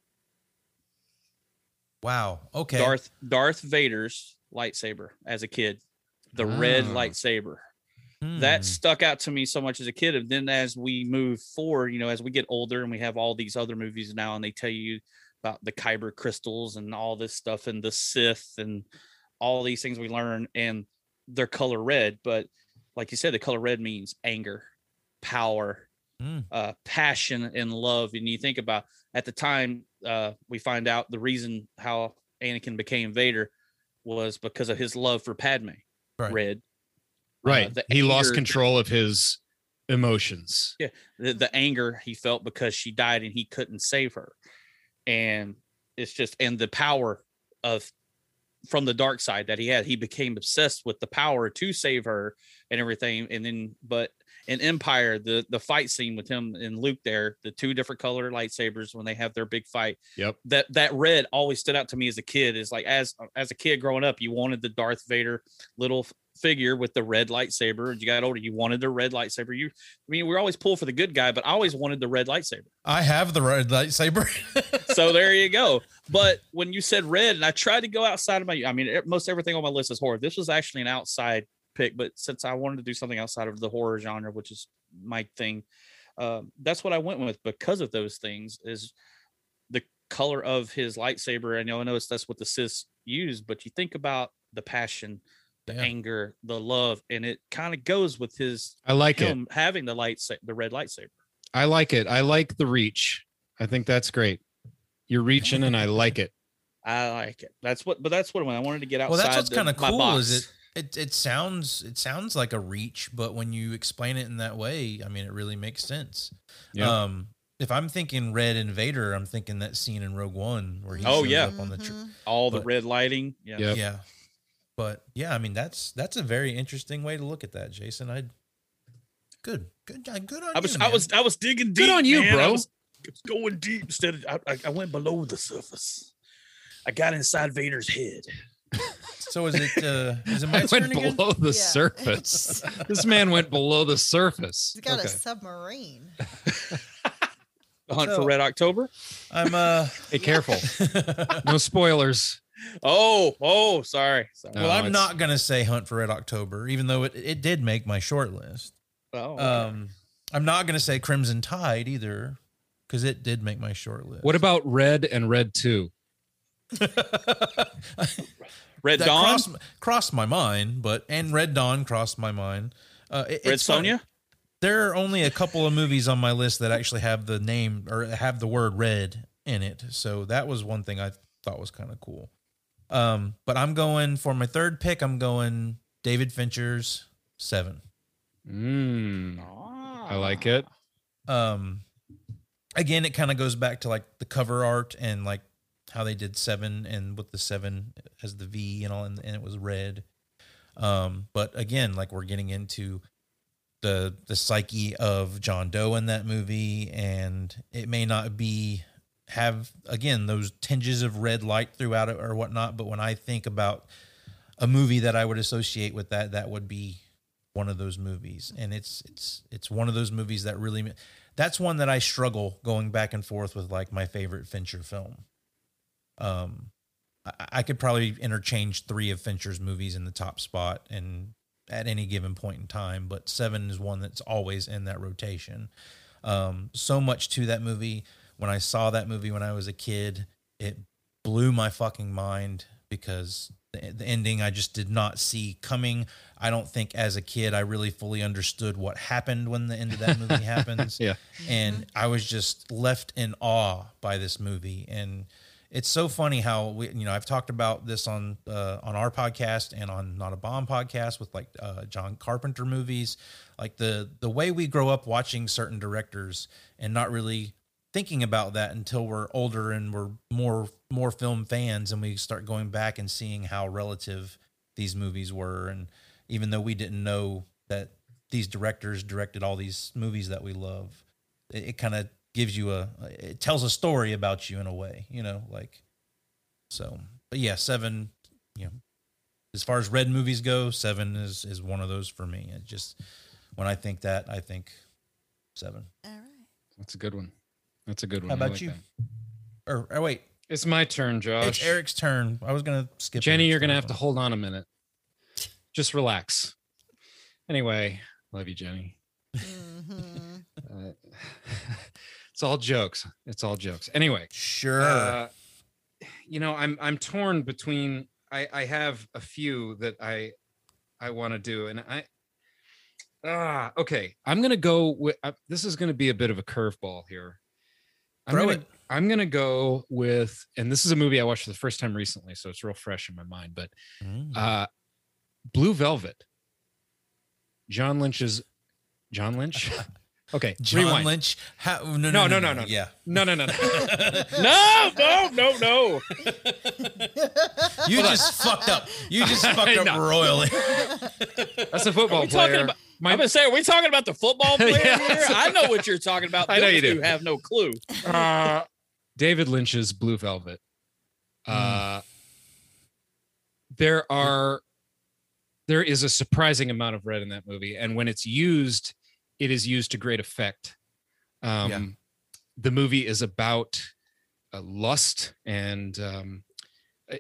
[2.02, 2.40] wow.
[2.54, 2.78] Okay.
[2.78, 5.80] Darth Darth Vader's lightsaber as a kid.
[6.32, 6.94] The red Ah.
[6.94, 7.56] lightsaber
[8.22, 8.40] Hmm.
[8.40, 10.14] that stuck out to me so much as a kid.
[10.14, 13.16] And then as we move forward, you know, as we get older and we have
[13.16, 15.00] all these other movies now, and they tell you
[15.42, 18.84] about the Kyber crystals and all this stuff and the Sith and
[19.38, 20.84] all these things we learn, and
[21.28, 22.18] they're color red.
[22.22, 22.46] But
[22.94, 24.64] like you said, the color red means anger,
[25.22, 25.88] power,
[26.20, 26.40] Hmm.
[26.52, 28.10] uh, passion, and love.
[28.12, 32.76] And you think about at the time, uh, we find out the reason how Anakin
[32.76, 33.50] became Vader
[34.04, 35.70] was because of his love for Padme.
[36.18, 36.32] Right.
[36.32, 36.62] Red.
[37.46, 37.74] Uh, Right.
[37.74, 39.38] the he lost control of his
[39.88, 40.76] emotions.
[40.78, 44.32] yeah the, the anger he felt because she died and he couldn't save her
[45.06, 45.56] and
[45.96, 47.24] it's just and the power
[47.64, 47.90] of
[48.68, 52.04] from the dark side that he had he became obsessed with the power to save
[52.04, 52.36] her
[52.70, 54.10] and everything and then but
[54.50, 58.32] in Empire, the the fight scene with him and Luke there, the two different color
[58.32, 59.96] lightsabers when they have their big fight.
[60.16, 60.36] Yep.
[60.46, 62.56] That that red always stood out to me as a kid.
[62.56, 65.44] Is like as as a kid growing up, you wanted the Darth Vader
[65.78, 66.04] little
[66.36, 67.94] figure with the red lightsaber.
[67.94, 69.56] As you got older, you wanted the red lightsaber.
[69.56, 72.00] You, I mean, we are always pull for the good guy, but I always wanted
[72.00, 72.66] the red lightsaber.
[72.84, 74.26] I have the red lightsaber.
[74.94, 75.82] so there you go.
[76.10, 79.00] But when you said red, and I tried to go outside of my, I mean,
[79.04, 80.18] most everything on my list is horror.
[80.18, 81.46] This was actually an outside
[81.80, 84.66] pick, but since I wanted to do something outside of the horror genre, which is
[85.02, 85.62] my thing,
[86.18, 88.58] um, that's what I went with because of those things.
[88.64, 88.92] Is
[89.70, 91.58] the color of his lightsaber?
[91.58, 95.20] I know, I know that's what the Sith use, but you think about the passion,
[95.66, 95.82] the Yeah.
[95.82, 98.76] anger, the love, and it kind of goes with his.
[98.84, 99.36] I like it.
[99.50, 101.08] having the light, the red lightsaber.
[101.54, 102.06] I like it.
[102.06, 103.24] I like the reach.
[103.58, 104.40] I think that's great.
[105.08, 106.32] You're reaching, and I like it.
[106.84, 107.52] I like it.
[107.62, 109.10] That's what, but that's what I wanted to get outside.
[109.10, 109.98] well, that's what's kind of cool.
[109.98, 110.30] box.
[110.30, 110.96] Is it, it?
[110.96, 115.00] It sounds it sounds like a reach, but when you explain it in that way,
[115.04, 116.32] I mean, it really makes sense.
[116.74, 117.02] Yeah.
[117.04, 117.28] Um,
[117.58, 121.22] if I'm thinking Red Invader, I'm thinking that scene in Rogue One where he Oh,
[121.22, 121.44] shows yeah.
[121.46, 121.92] up on the tr-
[122.24, 123.34] all the red lighting.
[123.44, 123.58] Yeah.
[123.58, 123.76] Yep.
[123.76, 123.96] yeah.
[124.76, 128.08] But yeah, I mean that's that's a very interesting way to look at that, Jason.
[128.10, 128.24] I
[129.42, 130.92] good, good, uh, good on I was you, I man.
[130.92, 131.86] was I was digging deep.
[131.86, 132.32] Good on you, man.
[132.34, 132.52] I bro.
[132.52, 132.68] was
[133.26, 136.12] going deep instead of I, I, I went below the surface.
[136.86, 138.22] I got inside Vader's head.
[139.30, 141.16] So is it uh is it my I turn went again?
[141.16, 141.52] below the Yeah.
[141.52, 142.62] surface.
[142.88, 144.72] this man went below the surface.
[144.74, 145.06] He's got Okay.
[145.06, 146.10] a submarine.
[147.88, 148.88] The hunt So- for Red October.
[149.32, 150.54] I'm uh Hey, careful.
[151.44, 152.40] no spoilers.
[152.84, 154.28] Oh, oh, sorry.
[154.34, 154.54] sorry.
[154.54, 157.40] No, well, I'm it's- not gonna say Hunt for Red October, even though it, it
[157.40, 158.74] did make my short list.
[159.12, 159.42] Oh, okay.
[159.42, 159.88] Um,
[160.32, 162.36] I'm not gonna say Crimson Tide either,
[162.86, 164.22] because it did make my short list.
[164.22, 165.90] What about Red and Red 2?
[168.82, 169.48] Red that Dawn, crossed,
[169.80, 172.74] crossed my mind, but and Red Dawn crossed my mind.
[173.10, 173.90] Uh, it- Red it's funny.
[173.90, 174.00] Sonja.
[174.60, 177.86] There are only a couple of movies on my list that actually have the name
[177.90, 179.84] or have the word red in it.
[179.88, 181.12] So that was one thing I
[181.42, 182.30] thought was kind of cool.
[182.90, 185.00] Um, but I'm going for my third pick.
[185.00, 187.06] I'm going David Fincher's
[187.38, 187.80] Seven.
[188.46, 189.38] Mm,
[190.10, 190.66] I like it.
[191.26, 191.80] Um,
[192.76, 195.40] again, it kind of goes back to like the cover art and like
[195.92, 199.34] how they did Seven and with the seven as the V and all, and, and
[199.34, 200.04] it was red.
[200.76, 203.00] Um, but again, like we're getting into
[203.82, 208.84] the the psyche of John Doe in that movie, and it may not be
[209.28, 212.76] have again those tinges of red light throughout it or whatnot.
[212.76, 213.86] But when I think about
[214.58, 216.98] a movie that I would associate with that, that would be
[217.52, 220.92] one of those movies, and it's it's it's one of those movies that really
[221.36, 225.24] that's one that I struggle going back and forth with like my favorite Fincher film.
[226.20, 226.70] Um,
[227.24, 231.32] I, I could probably interchange three of Fincher's movies in the top spot and
[231.68, 235.68] at any given point in time, but Seven is one that's always in that rotation.
[236.24, 238.04] Um, so much to that movie.
[238.36, 240.26] When I saw that movie when I was a kid,
[240.58, 240.78] it
[241.22, 246.06] blew my fucking mind because the, the ending I just did not see coming.
[246.36, 249.92] I don't think as a kid I really fully understood what happened when the end
[249.92, 250.98] of that movie happens.
[250.98, 251.14] Yeah.
[251.48, 254.86] And I was just left in awe by this movie.
[254.88, 255.26] And
[255.70, 259.10] it's so funny how we, you know, I've talked about this on uh, on our
[259.10, 263.16] podcast and on Not a Bomb podcast with like uh, John Carpenter movies,
[263.58, 267.54] like the the way we grow up watching certain directors and not really
[267.92, 272.44] thinking about that until we're older and we're more more film fans and we start
[272.44, 274.38] going back and seeing how relative
[274.76, 275.68] these movies were.
[275.68, 275.86] And
[276.28, 277.92] even though we didn't know that
[278.30, 281.04] these directors directed all these movies that we love
[281.50, 282.88] it, it kind of gives you a
[283.18, 285.82] it tells a story about you in a way you know like
[286.70, 286.98] so
[287.30, 288.10] but yeah seven
[288.56, 288.70] you know
[289.54, 292.64] as far as red movies go seven is is one of those for me it
[292.64, 293.00] just
[293.56, 294.70] when i think that i think
[295.56, 296.20] seven All right.
[296.78, 297.32] That's a good one.
[297.86, 298.30] That's a good one.
[298.30, 298.72] how about like you
[299.66, 301.46] or, or wait It's my turn, Josh.
[301.48, 303.82] it's eric's turn i was gonna skip Jenny, Eric's you're gonna turn.
[303.82, 304.64] have to hold on a minute.
[305.72, 306.54] Just relax.
[307.48, 308.00] Anyway,
[308.32, 308.96] love you, Jenny.
[309.36, 310.36] hmm
[310.70, 310.92] Uh,
[312.32, 313.06] it's all jokes.
[313.26, 313.88] It's all jokes.
[313.94, 315.28] Anyway, sure uh,
[316.26, 318.08] you know, I'm I'm torn between.
[318.32, 320.32] I I have a few that I
[321.00, 322.04] I want to do, and I
[323.24, 324.14] ah okay.
[324.24, 325.16] I'm gonna go with.
[325.22, 327.40] Uh, this is gonna be a bit of a curveball here.
[328.26, 328.66] I'm Throw gonna, it.
[328.88, 331.94] I'm gonna go with, and this is a movie I watched for the first time
[331.96, 333.54] recently, so it's real fresh in my mind.
[333.54, 333.70] But
[334.02, 334.36] Mm.
[334.36, 334.66] uh,
[335.52, 336.22] Blue Velvet,
[337.68, 338.42] John Lynch's
[339.12, 339.70] John Lynch.
[340.32, 341.06] Okay, John rewind.
[341.06, 341.36] Lynch.
[341.56, 342.66] How, no, no, No, no, no, no, no.
[342.66, 342.88] Yeah.
[343.06, 343.52] No, no, no, no.
[344.40, 346.00] no, no, no, no.
[347.88, 348.88] You just fucked up.
[349.08, 349.98] You just fucked up No.
[349.98, 350.48] royally.
[351.72, 352.64] That's a football Are we talking player.
[352.64, 352.76] about?
[353.00, 354.98] My, I'm gonna say, are we talking about the football player Yeah.
[354.98, 355.24] here?
[355.30, 356.46] I know what you're talking about.
[356.48, 356.94] I know you do.
[356.96, 357.72] two Have no clue.
[358.06, 358.62] uh,
[359.16, 360.60] David Lynch's Blue Velvet.
[361.46, 362.02] Uh,
[363.76, 364.60] there are
[365.66, 368.92] there is a surprising amount of red in that movie, and when it's used,
[369.40, 370.76] it is used to great effect.
[371.42, 371.86] Um, Yeah.
[372.56, 373.82] The movie is about
[374.52, 376.44] uh, lust, and um,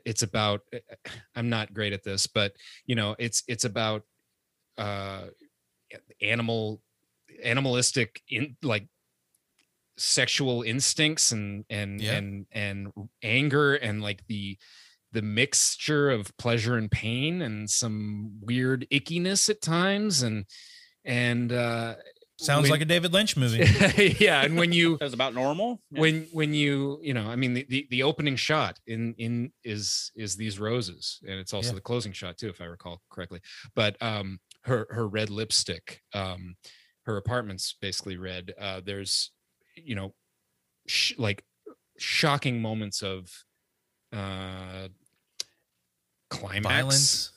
[0.04, 0.60] it's about.
[1.34, 2.52] I'm not great at this, but
[2.84, 4.02] you know, it's it's about
[4.76, 5.28] uh,
[6.20, 6.82] animal
[7.42, 8.86] animalistic in like
[9.96, 12.16] sexual instincts and and Yeah.
[12.18, 12.92] and and
[13.22, 14.58] anger and like the
[15.12, 20.44] the mixture of pleasure and pain and some weird ickiness at times and
[21.04, 21.94] and uh
[22.38, 23.58] Sounds when- like a David Lynch movie.
[24.18, 25.82] yeah and when you That's about normal.
[25.90, 26.00] Yeah.
[26.00, 30.10] when when you you know i mean the, the the opening shot in in is
[30.16, 31.74] is these roses and it's also Yeah.
[31.74, 33.40] the closing shot too if i recall correctly
[33.74, 36.56] but um her her red lipstick um
[37.04, 39.32] her apartment's basically red uh there's
[39.76, 40.14] you know
[40.86, 41.44] sh- like
[41.98, 43.28] shocking moments of
[44.14, 44.88] uh
[46.30, 47.32] climax Violence.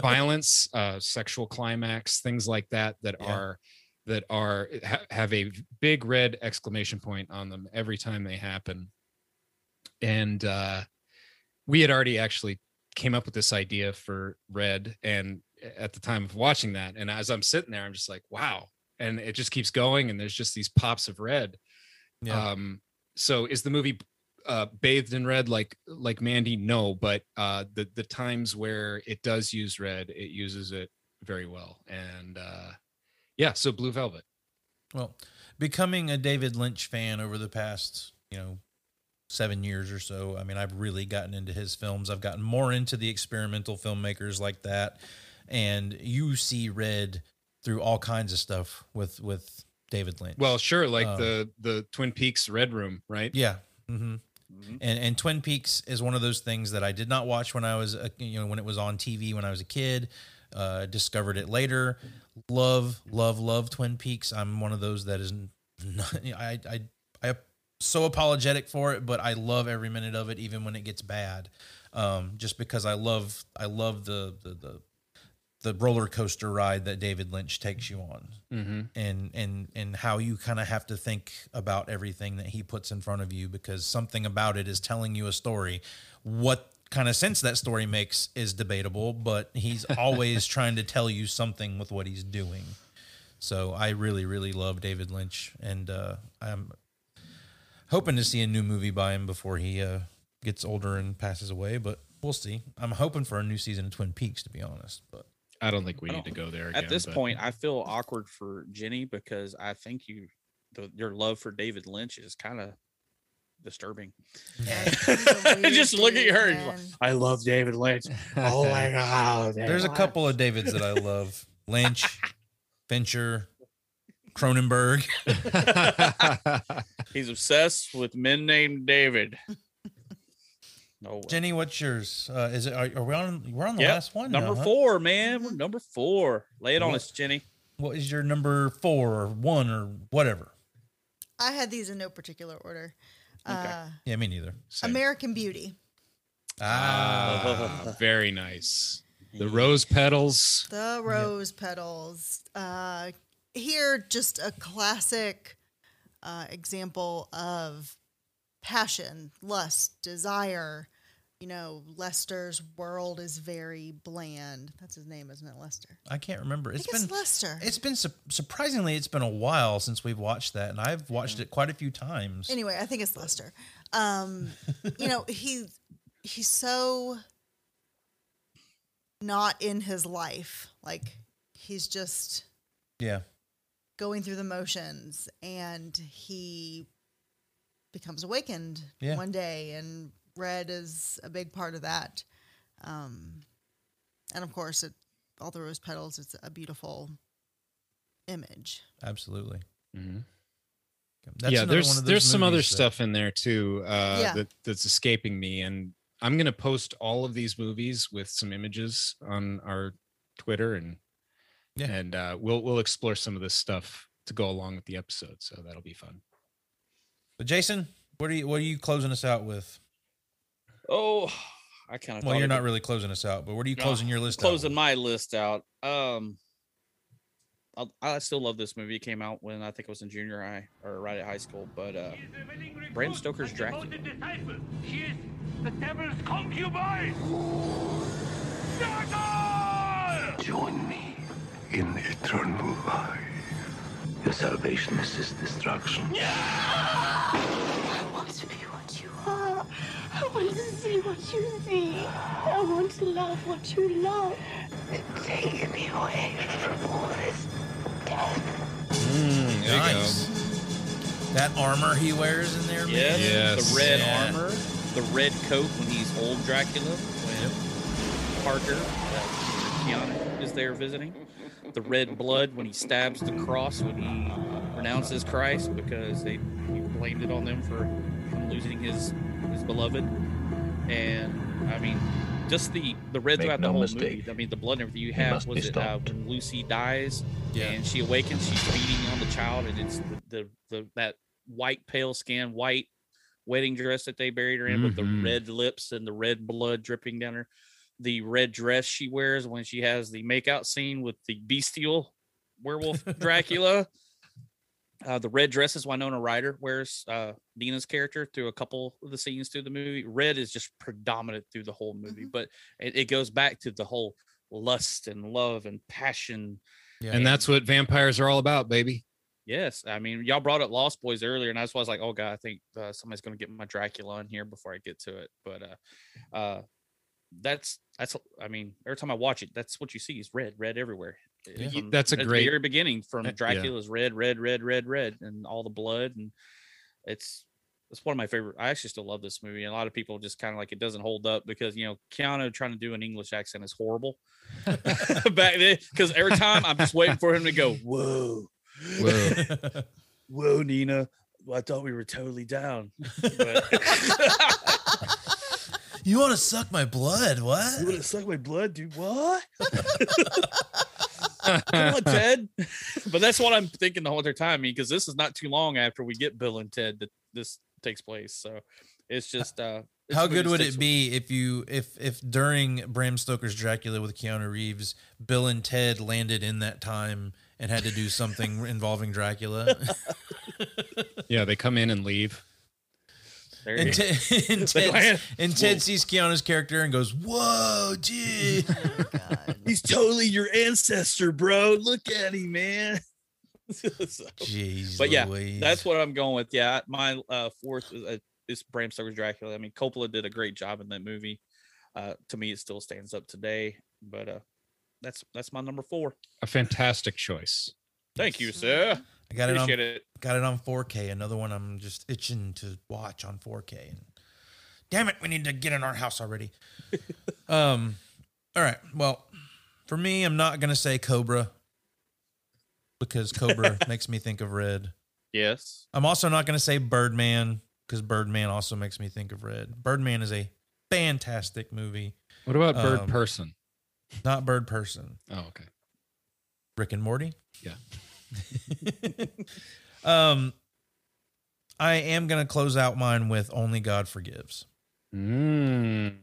[0.00, 3.26] Violence uh sexual climax things like that that Yeah.
[3.34, 3.58] are
[4.06, 5.50] that are ha- have a
[5.80, 8.90] big red exclamation point on them every time they happen
[10.00, 10.82] and uh
[11.66, 12.58] we had already actually
[12.96, 15.40] came up with this idea for red and
[15.78, 18.66] at the time of watching that and as i'm sitting there i'm just like wow
[18.98, 21.56] and it just keeps going and there's just these pops of red
[22.22, 22.50] Yeah.
[22.50, 22.80] um
[23.16, 23.98] so is the movie
[24.46, 29.22] uh bathed in red like like mandy no but uh the the times where it
[29.22, 30.90] does use red it uses it
[31.24, 32.70] very well and uh
[33.36, 34.24] yeah so blue velvet
[34.94, 35.16] Well,
[35.58, 38.58] becoming a David Lynch fan over the past, you know,
[39.28, 42.10] seven years or so, I mean, I've really gotten into his films.
[42.10, 44.98] I've gotten more into the experimental filmmakers like that.
[45.48, 47.22] And you see red
[47.64, 50.36] through all kinds of stuff with with David Lynch.
[50.38, 53.56] well sure like Um, the the twin peaks red room right yeah.
[53.90, 54.14] Mm hmm
[54.52, 54.78] Mhm.
[54.80, 57.64] And and Twin Peaks is one of those things that I did not watch when
[57.64, 60.08] I was a, you know when it was on TV when I was a kid.
[60.54, 61.98] Uh, discovered it later.
[62.50, 64.34] Love, love, love Twin Peaks.
[64.34, 65.32] I'm one of those that is
[65.84, 66.14] not.
[66.36, 66.80] I I
[67.22, 67.34] I
[67.80, 71.00] so apologetic for it, but I love every minute of it, even when it gets
[71.00, 71.48] bad.
[71.94, 74.80] Um, just because I love I love the the the,
[75.62, 78.28] the roller coaster ride that David Lynch takes you on.
[78.52, 78.80] Mm-hmm.
[78.94, 82.90] and and and how you kind of have to think about everything that he puts
[82.90, 85.80] in front of you because something about it is telling you a story.
[86.22, 91.08] What kind of sense that story makes is debatable but he's always trying to tell
[91.08, 92.62] you something with what he's doing.
[93.38, 96.70] So i really really love david lynch and uh, i'm
[97.88, 100.00] hoping to see a new movie by him before he uh,
[100.44, 102.62] gets older and passes away but we'll see.
[102.78, 105.26] I'm hoping for a new season of twin peaks to be honest but
[105.62, 107.50] i don't think we I need to go there again, At this but- point, I
[107.52, 110.26] feel awkward for Jenny because I think you,
[110.74, 112.72] the, your love for David Lynch is kind of
[113.64, 114.12] disturbing.
[114.64, 116.66] Just look at her.
[116.66, 118.04] like, I love David Lynch.
[118.36, 119.54] Oh my god.
[119.54, 122.20] There's a couple of Davids that I love: Lynch,
[122.88, 123.48] Fincher,
[124.34, 125.06] Cronenberg.
[127.12, 129.38] He's obsessed with men named David.
[131.02, 131.22] No way.
[131.28, 132.30] Jenny, what's yours?
[132.32, 132.72] Uh, is it?
[132.74, 133.50] Are, are we on?
[133.52, 134.30] We're on the Yep, last one.
[134.30, 134.62] Number now, huh?
[134.64, 135.42] four, man.
[135.42, 136.44] We're number four.
[136.60, 137.42] Lay it on us, Jenny.
[137.78, 140.52] What is your number four or one or whatever?
[141.40, 142.94] I had these in no particular order.
[143.44, 144.54] Uh, Yeah, me neither.
[144.84, 145.74] American Beauty.
[146.60, 149.02] Ah, Ah, very nice
[149.34, 152.42] the rose petals The rose petals.
[152.54, 153.12] Uh,
[153.54, 155.56] here, just a classic
[156.22, 157.96] uh, example of
[158.62, 160.86] passion, lust, desire.
[161.42, 164.72] You know, Lester's world is very bland.
[164.80, 165.88] That's his name, isn't it, Lester?
[166.08, 166.70] I can't remember.
[166.72, 167.58] It's been Lester.
[167.62, 171.40] it's been su- surprisingly it's been a while since we've watched that, and I've watched
[171.40, 172.48] it quite a few times.
[172.48, 173.52] Anyway, I think it's Lester.
[173.92, 174.50] Um,
[175.00, 175.64] you know, he
[176.22, 177.16] he's so
[179.20, 180.68] not in his life.
[180.84, 181.18] Like
[181.54, 182.44] he's just
[183.00, 183.22] Yeah,
[183.98, 186.86] going through the motions and he
[187.92, 189.16] becomes awakened Yeah.
[189.16, 192.24] one day and red is a big part of that
[192.84, 193.40] um
[194.34, 194.92] and of course it
[195.40, 197.10] all the rose petals it's a beautiful
[198.28, 199.60] image absolutely.
[199.96, 200.24] Mhm.
[201.40, 204.18] That's yeah there's one of those there's some other that- stuff in there too uh
[204.20, 204.34] Yeah.
[204.34, 209.16] that, that's escaping me and i'm gonna post all of these movies with some images
[209.22, 209.94] on our
[210.38, 210.96] twitter and
[211.76, 211.86] Yeah.
[211.92, 215.36] and uh we'll we'll explore some of this stuff to go along with the episode
[215.42, 216.22] so that'll be fun
[217.38, 219.78] But Jason, what are you what are you closing us out with?
[220.88, 221.30] Oh,
[221.88, 222.24] I kind of.
[222.24, 224.40] Well, you're not really closing us out, but what are you closing your list?
[224.40, 224.76] Closing with?
[224.76, 225.64] my list out.
[225.82, 226.38] Um,
[227.76, 228.96] I, I still love this movie.
[228.96, 231.38] It came out when I think I was in junior high or right at high
[231.38, 231.68] school.
[231.74, 232.12] But uh,
[232.92, 233.86] Bram Stoker's Dracula.
[234.86, 235.16] She is
[235.62, 237.14] the devil's concubine.
[240.40, 241.16] Join me
[241.70, 243.20] in eternal life.
[244.24, 246.04] Your salvation is his destruction.
[246.14, 247.61] I
[250.22, 252.06] I want to see what you see.
[252.06, 254.38] I want to love what you love.
[255.24, 257.46] Take me away from all this
[258.04, 258.88] death.
[258.90, 261.30] Mm, there you Nice.
[261.34, 262.86] That armor he wears in there.
[262.86, 262.94] man.
[262.94, 263.70] Yes, Yes.
[263.72, 264.24] the red Yeah.
[264.26, 264.50] armor,
[264.94, 267.50] the red coat when he's old Dracula, when
[268.44, 271.12] Harker, uh, Keanu, is there visiting.
[271.72, 274.32] The red blood when he stabs the cross when he
[274.76, 276.38] renounces Christ because they
[276.72, 279.14] he blamed it on them for him losing his
[279.50, 280.04] his beloved.
[280.88, 281.32] And
[281.72, 281.98] I mean,
[282.48, 284.18] just the the red Make throughout no the whole mistake.
[284.18, 284.30] movie.
[284.30, 287.22] I mean, the blood and everything you have was it uh, when Lucy dies
[287.54, 287.70] Yeah.
[287.70, 291.14] and she awakens, she's beating on the child, and it's the the, the that
[291.46, 292.88] white pale skin, white
[293.46, 295.24] wedding dress that they buried her in with the Mhm.
[295.24, 297.48] red lips and the red blood dripping down her.
[297.98, 302.14] The red dress she wears when she has the makeout scene with the bestial
[302.62, 303.88] werewolf Dracula.
[305.06, 309.10] Uh, the red dress is Winona Ryder wears uh, Mina's character through a couple of
[309.10, 310.04] the scenes through the movie.
[310.06, 312.48] Red is just predominant through the whole movie, but
[312.78, 314.14] it, it goes back to the whole
[314.50, 316.60] lust and love and passion.
[317.00, 317.12] Yeah.
[317.12, 319.04] And that's what vampires are all about, baby.
[319.44, 322.00] Yes, I mean y'all brought up Lost Boys earlier, and that's why I was like,
[322.00, 325.00] oh god, I think uh, somebody's gonna get my Dracula in here before I get
[325.00, 325.30] to it.
[325.44, 326.62] But uh, uh,
[327.40, 330.54] that's that's I mean every time I watch it, that's what you see is red,
[330.58, 331.16] red everywhere.
[331.46, 331.70] Yeah.
[331.70, 333.34] from- That's a at great- the very beginning from Uh, yeah.
[333.34, 336.32] Dracula's red, red, red, red, red, and all the blood, and
[337.04, 337.44] it's
[337.90, 338.56] it's one of my favorite.
[338.58, 340.72] I actually still love this movie, and a lot of people just kind of like
[340.72, 343.72] it doesn't hold up because you know Keanu trying to do an English accent is
[343.76, 344.16] horrible
[344.64, 345.76] back then.
[345.90, 348.46] Because every time I'm just waiting for him to go, whoa,
[348.98, 349.82] Whoa.
[350.28, 351.08] whoa, Mina.
[351.44, 352.92] Well, I thought we were totally down.
[353.20, 353.64] But
[356.04, 357.40] you want to suck my blood?
[357.40, 357.80] What?
[357.80, 358.96] you want to suck my blood, dude?
[358.96, 359.42] What?
[361.66, 362.48] Come on, Ted.
[363.10, 364.54] but that's what I'm thinking the whole entire time.
[364.54, 367.10] I mean, because this is not too long after we get Bill and Ted that
[367.34, 368.32] this takes place.
[368.34, 368.60] So
[369.08, 372.20] it's just uh it's How good would sticks it with- be if you if if
[372.20, 377.70] during Bram Stoker's Dracula with Keanu Reeves, Bill and Ted landed in that time and
[377.70, 379.76] had to do something involving Dracula?
[381.28, 382.44] Yeah, they come in and leave.
[383.64, 383.92] There And, go.
[383.92, 388.64] Ted, and, Ted, land- and Ted sees Keanu's character and goes, "Whoa, dude!"
[389.66, 391.76] He's totally your ancestor, bro.
[391.80, 393.00] Look at him, man.
[393.70, 393.88] So-
[394.40, 395.60] Jeez, but yeah, Louise.
[395.60, 396.48] that's what I'm going with.
[396.52, 399.54] Yeah, my uh, fourth is, uh, is Bram Stoker's Dracula.
[399.54, 401.40] I mean, Coppola did a great job in that movie.
[401.94, 403.76] Uh, to me, it still stands up today.
[404.02, 404.38] But uh,
[405.00, 406.16] that's that's my number four.
[406.42, 407.70] A fantastic choice.
[408.16, 409.00] Thank you, sir.
[409.32, 410.04] I got it on it.
[410.20, 411.10] got it on 4K.
[411.10, 413.88] Another one I'm just itching to watch on 4K.
[413.88, 413.98] And
[414.90, 416.50] damn it, we need to get in our house already.
[417.48, 417.96] um,
[418.54, 418.76] all right.
[418.94, 419.24] Well,
[419.86, 421.50] for me, I'm not gonna say Cobra
[423.00, 424.92] because Cobra makes me think of red.
[425.32, 425.86] Yes.
[425.94, 429.82] I'm also not gonna say Birdman because Birdman also makes me think of red.
[429.82, 430.50] Birdman is a
[430.90, 432.14] fantastic movie.
[432.44, 433.54] What about Bird Um, Person?
[434.24, 435.18] Not Bird Person.
[435.30, 435.64] Oh, okay.
[436.76, 437.32] Rick and Morty.
[437.62, 437.72] Yeah.
[440.04, 440.52] um,
[441.78, 444.66] I am gonna close out mine with Only God Forgives.
[445.14, 446.16] Mm.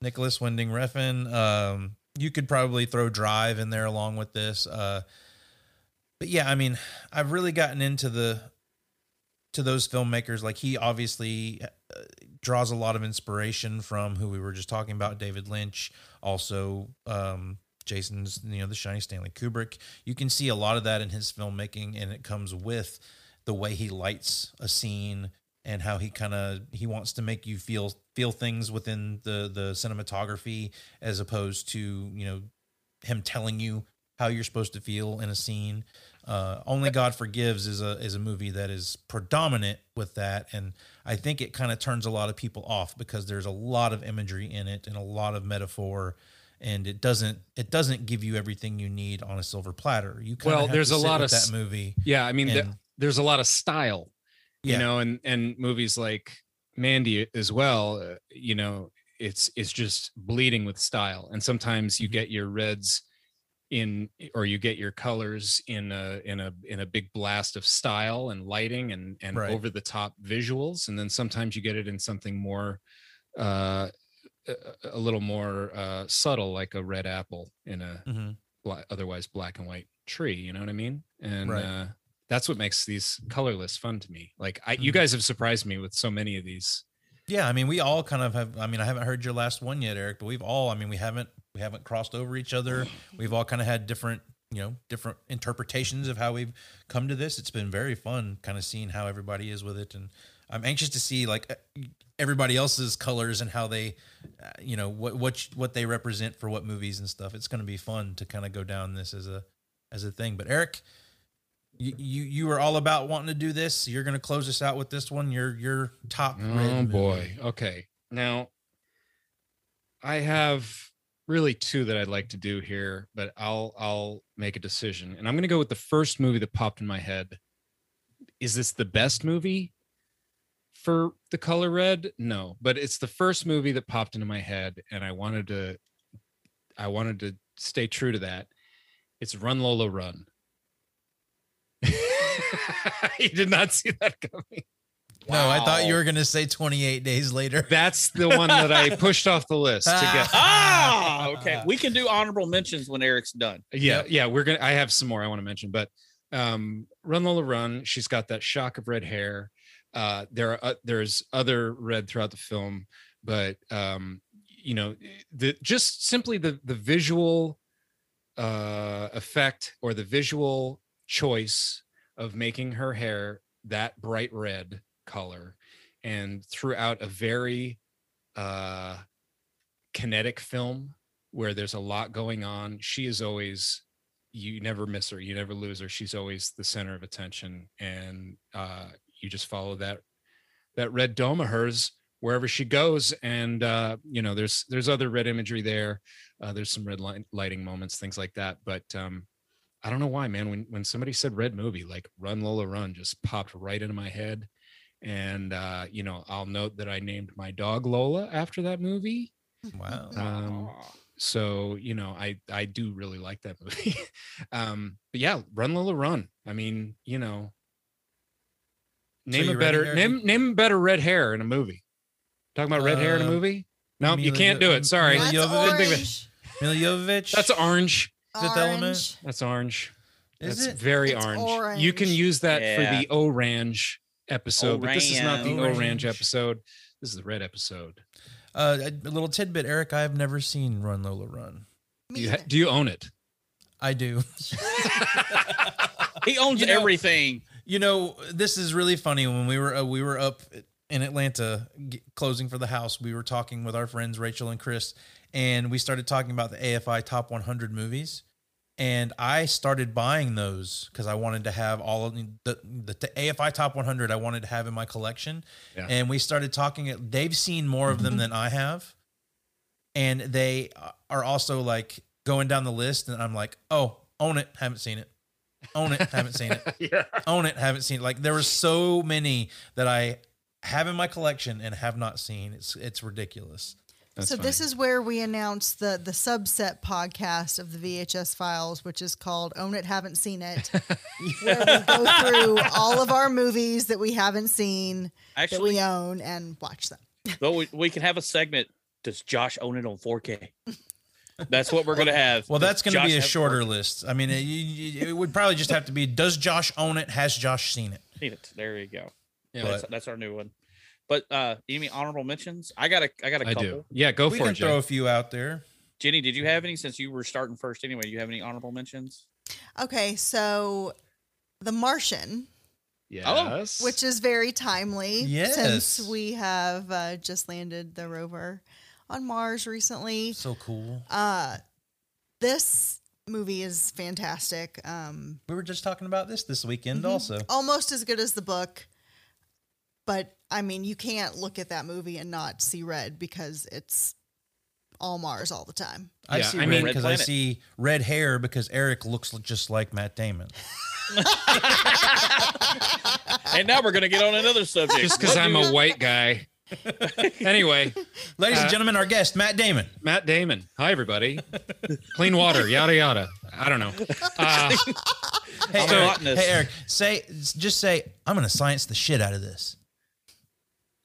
[0.00, 1.32] Nicolas Winding Refn.
[1.32, 4.66] Um, you could probably throw Drive in there along with this.
[4.66, 5.02] Uh,
[6.20, 6.78] but yeah, I mean,
[7.12, 8.40] I've really gotten into the
[9.54, 10.42] to those filmmakers.
[10.42, 12.00] Like he obviously uh,
[12.40, 15.90] draws a lot of inspiration from who we were just talking about, David Lynch.
[16.22, 19.78] Also, um, Jason's, you know, the Shiny Stanley Kubrick.
[20.04, 22.98] You can see a lot of that in his filmmaking, and it comes with
[23.44, 25.30] the way he lights a scene
[25.64, 29.50] and how he kind of he wants to make you feel feel things within the
[29.52, 30.70] the cinematography
[31.00, 32.42] as opposed to you know
[33.02, 33.84] him telling you
[34.18, 35.84] how you're supposed to feel in a scene.
[36.26, 40.72] Uh, Only God Forgives is a is a movie that is predominant with that, and
[41.04, 43.92] I think it kind of turns a lot of people off because there's a lot
[43.92, 46.16] of imagery in it and a lot of metaphor,
[46.64, 50.20] and it doesn't it doesn't give you everything you need on a silver platter.
[50.20, 51.94] You Well, there's a lot of that movie.
[52.04, 54.10] Yeah, I mean, the- and- there's a lot of style,
[54.64, 54.78] you Yeah.
[54.78, 56.32] know, and and movies like
[56.76, 58.00] Mandy as well.
[58.02, 58.90] Uh, you know,
[59.20, 62.02] it's it's just bleeding with style, and sometimes Mm-hmm.
[62.02, 63.02] you get your reds
[63.70, 67.64] in or you get your colors in a in a in a big blast of
[67.66, 69.50] style and lighting and and Right.
[69.50, 72.78] over the top visuals and then sometimes you get it in something more
[73.38, 73.88] uh
[74.48, 74.54] a,
[74.92, 78.36] a little more uh subtle like a red apple in a Mhm.
[78.62, 80.34] bla- otherwise black and white tree.
[80.34, 81.02] You know what I mean?
[81.20, 81.64] And Right.
[81.64, 81.86] uh,
[82.28, 84.32] that's what makes these colorless fun to me.
[84.38, 84.82] Like I, Mm-hmm.
[84.84, 86.84] you guys have surprised me with so many of these.
[87.26, 88.58] Yeah, I mean, we all kind of have.
[88.58, 90.68] I mean, I haven't heard your last one yet, Eric, but we've all.
[90.68, 92.86] I mean, we haven't we haven't crossed over each other.
[93.18, 94.20] We've all kind of had different,
[94.50, 96.52] you know, different interpretations of how we've
[96.88, 97.38] come to this.
[97.38, 100.10] It's been very fun, kind of seeing how everybody is with it, and
[100.50, 101.82] I'm anxious to see like uh,
[102.18, 103.96] everybody else's colors and how they,
[104.42, 107.34] uh, you know, what what what they represent for what movies and stuff.
[107.34, 109.44] It's going to be fun to kind of go down this as a
[109.92, 110.36] as a thing.
[110.36, 110.82] But Eric,
[111.76, 113.88] you you, you were all about wanting to do this.
[113.88, 115.32] You're going to close us out with this one.
[115.32, 116.38] Your your top.
[116.42, 117.32] Oh boy.
[117.42, 117.86] Okay.
[118.10, 118.48] Now
[120.02, 120.90] I have
[121.26, 125.16] really two that I'd like to do here, but I'll I'll make a decision.
[125.18, 127.38] And I'm going to go with the first movie that popped in my head.
[128.40, 129.72] Is this the best movie
[130.84, 132.12] for The Color Red?
[132.18, 135.78] No, but it's the first movie that popped into my head and I wanted to
[136.76, 138.48] I wanted to stay true to that.
[139.20, 140.26] It's Run Lola Run.
[143.18, 144.64] you did not see that coming.
[145.28, 147.66] No, I thought you were going to say 28 days later.
[147.70, 150.28] That's the one that I pushed off the list to get.
[150.34, 151.62] Ah, okay.
[151.64, 153.60] We can do honorable mentions when Eric's done.
[153.72, 155.88] yeah yeah we're gonna i have some more i want to mention but
[156.32, 159.50] um run lola run she's got that shock of red hair
[159.94, 162.86] uh there are uh, there's other red throughout the film
[163.22, 164.94] but um you know
[165.32, 167.58] the just simply the the visual
[168.36, 171.82] uh effect or the visual choice
[172.16, 175.54] of making her hair that bright red color
[176.02, 177.78] and throughout a very
[178.36, 178.96] uh
[179.94, 180.94] kinetic film
[181.30, 182.78] where there's a lot going on.
[182.80, 183.82] She is always
[184.32, 185.88] you never miss her, you never lose her.
[185.88, 188.88] She's always the center of attention, and uh,
[189.24, 190.00] you just follow that
[190.76, 193.12] that red dome of hers wherever she goes.
[193.22, 196.00] And uh, you know, there's there's other red imagery there.
[196.40, 198.58] Uh, there's some red light, lighting moments, things like that.
[198.64, 199.26] But um,
[199.82, 200.48] I don't know why, man.
[200.48, 204.08] When when somebody said red movie, like Run Lola Run, just popped right into my
[204.08, 204.46] head.
[205.02, 209.32] And uh, you know, I'll note that I named my dog Lola after that movie.
[209.78, 210.10] Wow.
[210.16, 210.70] Um,
[211.16, 213.96] so you know, I I do really like that movie.
[214.50, 216.28] um, but yeah, Run Lola Run.
[216.46, 217.52] I mean, you know,
[219.26, 221.82] name you a better name name a better red hair in a movie.
[222.54, 223.66] Talking about red hair in a Uh, movie?
[224.00, 224.84] No, you can't do it.
[224.86, 225.14] Sorry.
[225.18, 225.78] Mila That's Jovovich.
[225.78, 225.96] Didn't think of it.
[225.98, 226.28] orange.
[226.62, 227.30] Mila Jovovich.
[227.32, 228.12] That's orange.
[228.40, 229.16] Fifth Element.
[229.24, 229.92] That's orange.
[230.40, 230.78] Is That's it?
[230.78, 231.80] very It's orange.
[231.80, 232.76] You can use that Yeah.
[232.76, 235.76] for the orange episode, but this is not the Orange.
[235.76, 236.58] orange episode.
[237.00, 238.00] This is the red episode.
[238.54, 239.92] Uh, a, a little tidbit, Eric.
[239.92, 241.66] I have never seen Run Lola Run.
[242.10, 243.10] Me You ha- do you own it?
[243.80, 244.22] I do.
[246.24, 247.42] He owns You know- everything.
[247.64, 249.26] You know, this is really funny.
[249.26, 250.42] When we were uh, we were up
[250.90, 254.60] in Atlanta g- closing for the house, we were talking with our friends Rachel and
[254.60, 254.94] Chris,
[255.32, 258.22] and we started talking about the AFI Top 100 movies.
[258.76, 263.10] And I started buying those because I wanted to have all of the, the, the
[263.16, 264.10] AFI Top 100.
[264.10, 265.44] I wanted to have in my collection,
[265.76, 265.86] Yeah.
[265.88, 266.90] and we started talking.
[266.90, 268.18] Uh, they've seen more of them mm-hmm.
[268.18, 268.94] than I have,
[269.94, 274.38] and they uh, are also like going down the list, and I'm like, oh, own
[274.38, 275.08] it, haven't seen it,
[275.74, 276.62] own it, haven't seen it
[276.92, 277.04] yeah.
[277.26, 278.02] own it, haven't seen it.
[278.02, 280.18] Like there were so many that I
[280.62, 282.52] have in my collection and have not seen.
[282.52, 283.76] It's it's ridiculous.
[284.16, 288.84] That's so this is where we announce the the subset podcast of the VHS files,
[288.84, 290.68] which is called "Own It, Haven't Seen It,"
[291.42, 295.80] where we go through all of our movies that we haven't seen that Actually, we
[295.80, 297.00] own and watch them.
[297.40, 298.68] though we, we can have a segment.
[299.02, 300.48] Does Josh own it on 4K?
[301.48, 302.48] That's what we're gonna have.
[302.48, 303.66] Well, Does that's going to be a shorter 4K?
[303.68, 304.04] list.
[304.06, 304.64] I mean, it, you-
[305.00, 307.10] you- it would probably just have to be: Does Josh own it?
[307.10, 308.00] Has Josh seen it?
[308.20, 308.52] Seen it.
[308.54, 309.10] There you go.
[309.52, 310.50] Yeah, that's, but- that's our new one.
[311.08, 312.72] But uh, you mean honorable mentions?
[312.76, 313.62] I got a I got a I couple.
[313.68, 313.84] do.
[313.90, 314.78] Yeah, go we for can it, throw Jay.
[314.78, 315.64] a few out there.
[315.98, 318.02] Jenny, did you have any since you were starting first anyway?
[318.06, 319.26] You have any honorable mentions?
[319.80, 320.92] Okay, so
[321.60, 322.46] The Martian,
[323.10, 323.80] Yes.
[323.82, 325.54] which is very timely Yes.
[325.54, 328.62] since we have uh, just landed the rover
[329.14, 330.32] on Mars recently.
[330.32, 331.02] So cool.
[331.10, 331.56] Uh,
[332.40, 334.80] this movie is fantastic.
[334.86, 337.08] Um, We were just talking about this this weekend, Mhm.
[337.10, 337.38] also.
[337.48, 338.86] almost as good as the book
[340.06, 344.14] but i mean you can't look at that movie and not see red because it's
[345.00, 348.38] all mars all the time I see I red mean- because I see red hair
[348.38, 350.48] because Eric looks just like Matt Damon.
[353.54, 355.00] and now we're gonna get on another subject.
[355.00, 356.46] Just because I'm a white guy.
[357.40, 357.92] anyway,
[358.38, 359.86] Ladies Uh, and gentlemen, our guest Matt Damon.
[360.02, 360.64] Matt Damon.
[360.78, 361.38] Hi, everybody.
[362.16, 363.28] Clean water, yada yada.
[363.56, 363.92] I don't know.
[364.38, 364.76] Uh,
[365.70, 365.92] Hey, I'm
[366.26, 367.22] Eric, hey Eric, say
[367.56, 369.76] just say I'm going to science the shit out of this.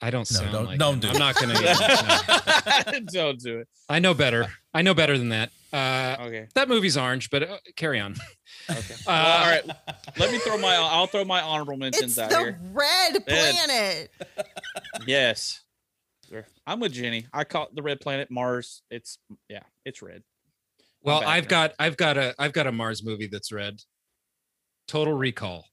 [0.02, 1.00] I don't No, sound don't- like don't him.
[1.02, 1.20] do I'm it.
[1.20, 1.54] not gonna.
[1.54, 3.00] no.
[3.12, 3.68] Don't do it.
[3.88, 4.48] I know better.
[4.74, 5.50] I know better than that.
[5.74, 6.48] Uh, Okay.
[6.56, 8.16] that movie's orange, but uh, carry on.
[8.70, 8.80] Okay.
[8.80, 9.66] Uh, Well, all right.
[10.18, 10.76] Let me throw my.
[10.76, 12.60] I'll throw my honorable It's mentions out the here.
[12.74, 13.26] red Red.
[13.28, 14.12] planet.
[15.08, 15.62] Yes.
[16.30, 16.46] There.
[16.68, 17.26] I'm with Jenny.
[17.34, 18.82] I caught the red planet Mars.
[18.92, 19.18] It's
[19.50, 20.22] yeah, it's red.
[21.02, 21.50] Well, I've there.
[21.70, 23.80] got I've got a I've got a Mars movie that's red.
[24.88, 25.66] Total Recall.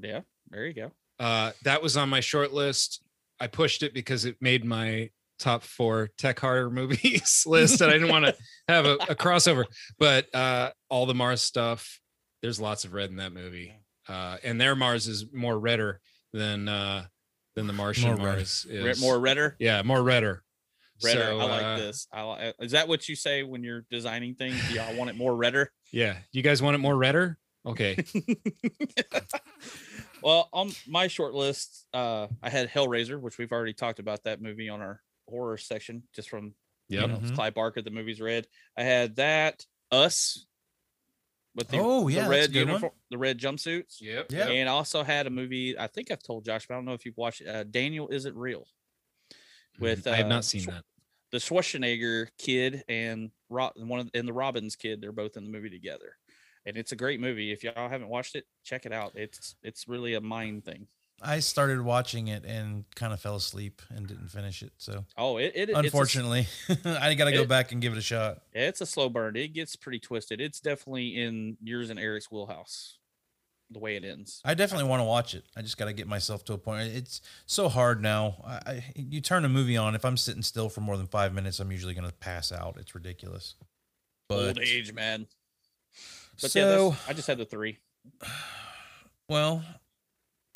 [0.00, 0.92] Yeah, there you go.
[1.18, 3.02] Uh, that was on my short list.
[3.38, 5.10] I pushed it because it made my
[5.40, 8.36] top four tech horror movies list, and I didn't want to
[8.68, 9.64] have a, a crossover.
[9.98, 12.00] But uh, all the Mars stuff,
[12.42, 13.74] there's lots of red in that movie,
[14.08, 16.00] uh, and their Mars is more redder
[16.32, 17.04] than uh,
[17.56, 18.16] than the Martian More.
[18.16, 19.00] Mars Re- is.
[19.00, 19.56] More redder.
[19.58, 20.42] yeah, more redder.
[21.02, 21.20] Redder.
[21.20, 22.06] So, I like uh, this.
[22.12, 22.54] I like.
[22.60, 24.60] Is that what you say when you're designing things?
[24.72, 25.72] Yeah, I want it more redder.
[25.92, 27.38] Yeah, you guys want it more redder?
[27.66, 28.02] Okay,
[30.22, 34.40] Well, on my short list, uh, I had Hellraiser, which we've already talked about that
[34.42, 35.00] movie on our
[35.30, 36.54] horror section, just from
[36.88, 37.34] yeah, you know, it's Mhm.
[37.36, 37.82] Clive Barker.
[37.82, 38.46] The movie's red.
[38.76, 40.44] I had that Us
[41.54, 42.68] with the, Oh, yeah, that's a red good one.
[42.68, 44.00] uniform, the red jumpsuits.
[44.00, 44.32] Yep.
[44.32, 44.48] Yeah.
[44.48, 45.78] And I also had a movie.
[45.78, 47.48] I think I've told Josh, but I don't know if you've watched it.
[47.48, 48.66] Uh, Daniel isn't real.
[49.78, 50.84] With I have uh, not seen Schwar- that.
[51.30, 55.00] the Schwarzenegger kid and Ro- one of and the Robbins kid.
[55.00, 56.16] They're both in the movie together,
[56.66, 57.50] and it's a great movie.
[57.52, 59.12] If y'all haven't watched it, check it out.
[59.16, 60.86] It's it's really a mind thing.
[61.22, 64.72] I started watching it and kind of fell asleep and didn't finish it.
[64.78, 66.46] So Oh, it, it it's a- unfortunately,
[66.84, 68.42] I got to go it- back and give it a shot.
[68.52, 69.36] it's a slow burn.
[69.36, 70.40] It gets pretty twisted.
[70.40, 72.96] It's definitely in yours and Eric's wheelhouse.
[73.72, 74.40] The way it ends.
[74.44, 75.44] I definitely want to watch it.
[75.56, 76.92] I just got to get myself to a point.
[76.92, 78.42] It's so hard now.
[78.44, 79.94] I, I, you turn a movie on.
[79.94, 82.78] If I'm sitting still for more than five minutes, I'm usually going to pass out.
[82.80, 83.54] It's ridiculous.
[84.28, 85.28] Old age, man.
[86.42, 87.78] But so, yeah, I just had the three.
[89.28, 89.62] well,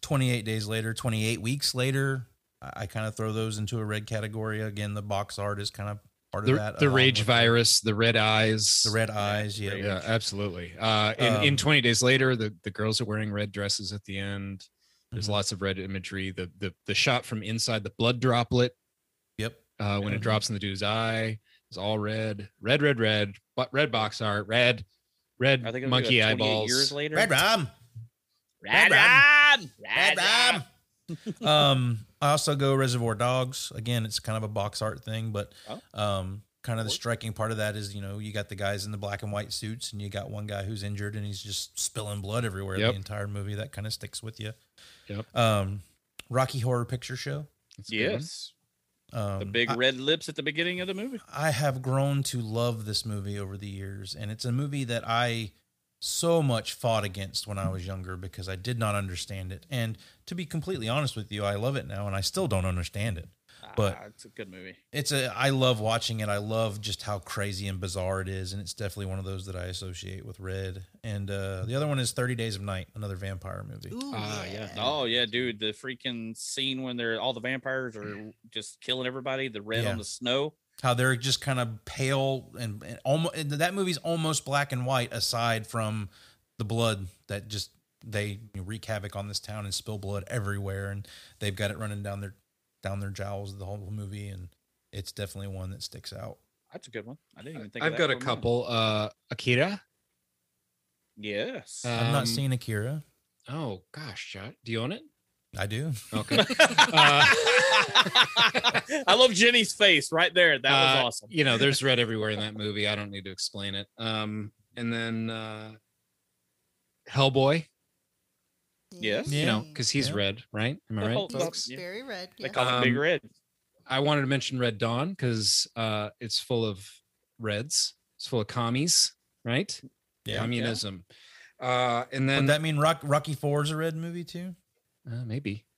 [0.04, 2.26] 28 days later, 28 weeks later,
[2.62, 4.60] I, I kind of throw those into a red category.
[4.62, 5.98] Again, the box art is kind of
[6.30, 6.78] part The, of that.
[6.78, 9.58] the rage virus, the red eyes, The red eyes.
[9.58, 9.74] Yeah.
[9.74, 10.72] yeah, absolutely.
[10.78, 14.04] Uh, in, in Um, 20 days later, the, the girls are wearing red dresses at
[14.04, 14.66] the end.
[15.10, 15.30] There's Mhm.
[15.32, 16.32] lots of red imagery.
[16.32, 18.72] The, the the shot from inside the blood droplet
[19.38, 19.54] Yep.
[19.80, 20.22] uh, when it Mhm.
[20.22, 21.38] drops in the dude's eye
[21.70, 24.84] it's all red, red, red, red, but red box art, red,
[25.40, 26.68] red I think it'll be monkey like 28 eyeballs.
[26.70, 27.16] years later.
[27.16, 27.68] Red Rum.
[28.64, 29.60] Red Red Rum.
[29.60, 29.70] Rum!
[29.84, 30.18] Red
[31.42, 31.46] Rum.
[31.46, 33.70] um, I also go Reservoir Dogs.
[33.74, 35.80] Again, it's kind of a box art thing, but Oh.
[35.92, 38.86] um, kind of the striking part of that is you know you got the guys
[38.86, 41.42] in the black and white suits, and you got one guy who's injured and he's
[41.42, 42.92] just spilling blood everywhere Yep.
[42.92, 43.54] the entire movie.
[43.54, 44.52] That kind of sticks with you.
[45.08, 45.26] Yep.
[45.36, 45.82] Um,
[46.30, 47.46] Rocky Horror Picture Show.
[47.76, 48.12] That's a good one.
[48.20, 48.52] Yes.
[49.12, 51.20] Um, The big I- red lips at the beginning of the movie.
[51.32, 55.06] I have grown to love this movie over the years, and it's a movie that
[55.06, 55.52] I
[56.04, 59.66] so much fought against when I was younger because I did not understand it.
[59.70, 59.96] And
[60.26, 63.18] to be completely honest with you, I love it now, and I still don't understand
[63.18, 63.28] it.
[63.76, 64.76] But Ah, it's a good movie.
[64.92, 66.28] it's a I love watching it.
[66.28, 69.46] I love just how crazy and bizarre it is, and it's definitely one of those
[69.46, 70.84] that I associate with Red.
[71.02, 73.88] And uh, the other one is Thirty Days of Night, another vampire movie.
[73.92, 74.68] Ooh, Ah, yeah.
[74.76, 79.48] Oh yeah, dude, the freaking scene when they're all the vampires are just killing everybody.
[79.48, 79.92] The red Yeah.
[79.92, 80.52] on the snow.
[80.82, 85.12] How they're just kind of pale and, and almost that movie's almost black and white
[85.12, 86.08] aside from
[86.58, 87.70] the blood that just
[88.06, 91.08] they wreak havoc on this town and spill blood everywhere and
[91.38, 92.34] they've got it running down their
[92.82, 94.48] down their jowls the whole movie and
[94.92, 96.36] it's definitely one that sticks out
[96.72, 97.16] That's a good one.
[97.36, 97.84] I didn't even think.
[97.84, 98.24] I've that got a for moment.
[98.24, 98.66] couple.
[98.68, 99.80] Uh, Akira.
[101.16, 101.84] Yes.
[101.86, 103.02] i've not Um, seen akira
[103.48, 105.02] Oh gosh, John, do you own it?
[105.58, 106.38] I do Okay.
[106.58, 107.24] uh,
[109.06, 110.58] I love Jenny's face right there.
[110.58, 111.28] That was Uh, awesome.
[111.30, 112.86] You know, there's red everywhere in that movie.
[112.88, 113.86] I don't need to explain it.
[113.98, 115.72] Um, and then uh,
[117.10, 117.66] Hellboy,
[118.92, 119.28] Yes.
[119.28, 120.14] you know, because he's Yeah.
[120.14, 120.78] red, right?
[120.90, 121.68] Am I right, whole- folks?
[121.68, 121.76] Yeah.
[121.76, 122.30] very red.
[122.38, 122.52] They Yeah.
[122.52, 123.20] call it Big Um, Red.
[123.86, 126.88] I wanted to mention Red Dawn because uh, it's full of
[127.38, 127.94] reds.
[128.16, 129.12] It's full of commies,
[129.44, 129.80] right?
[130.26, 131.04] yeah Communism.
[131.60, 134.54] Uh, and would then that mean Rock, rocky four is a red movie too
[135.10, 135.64] uh, maybe.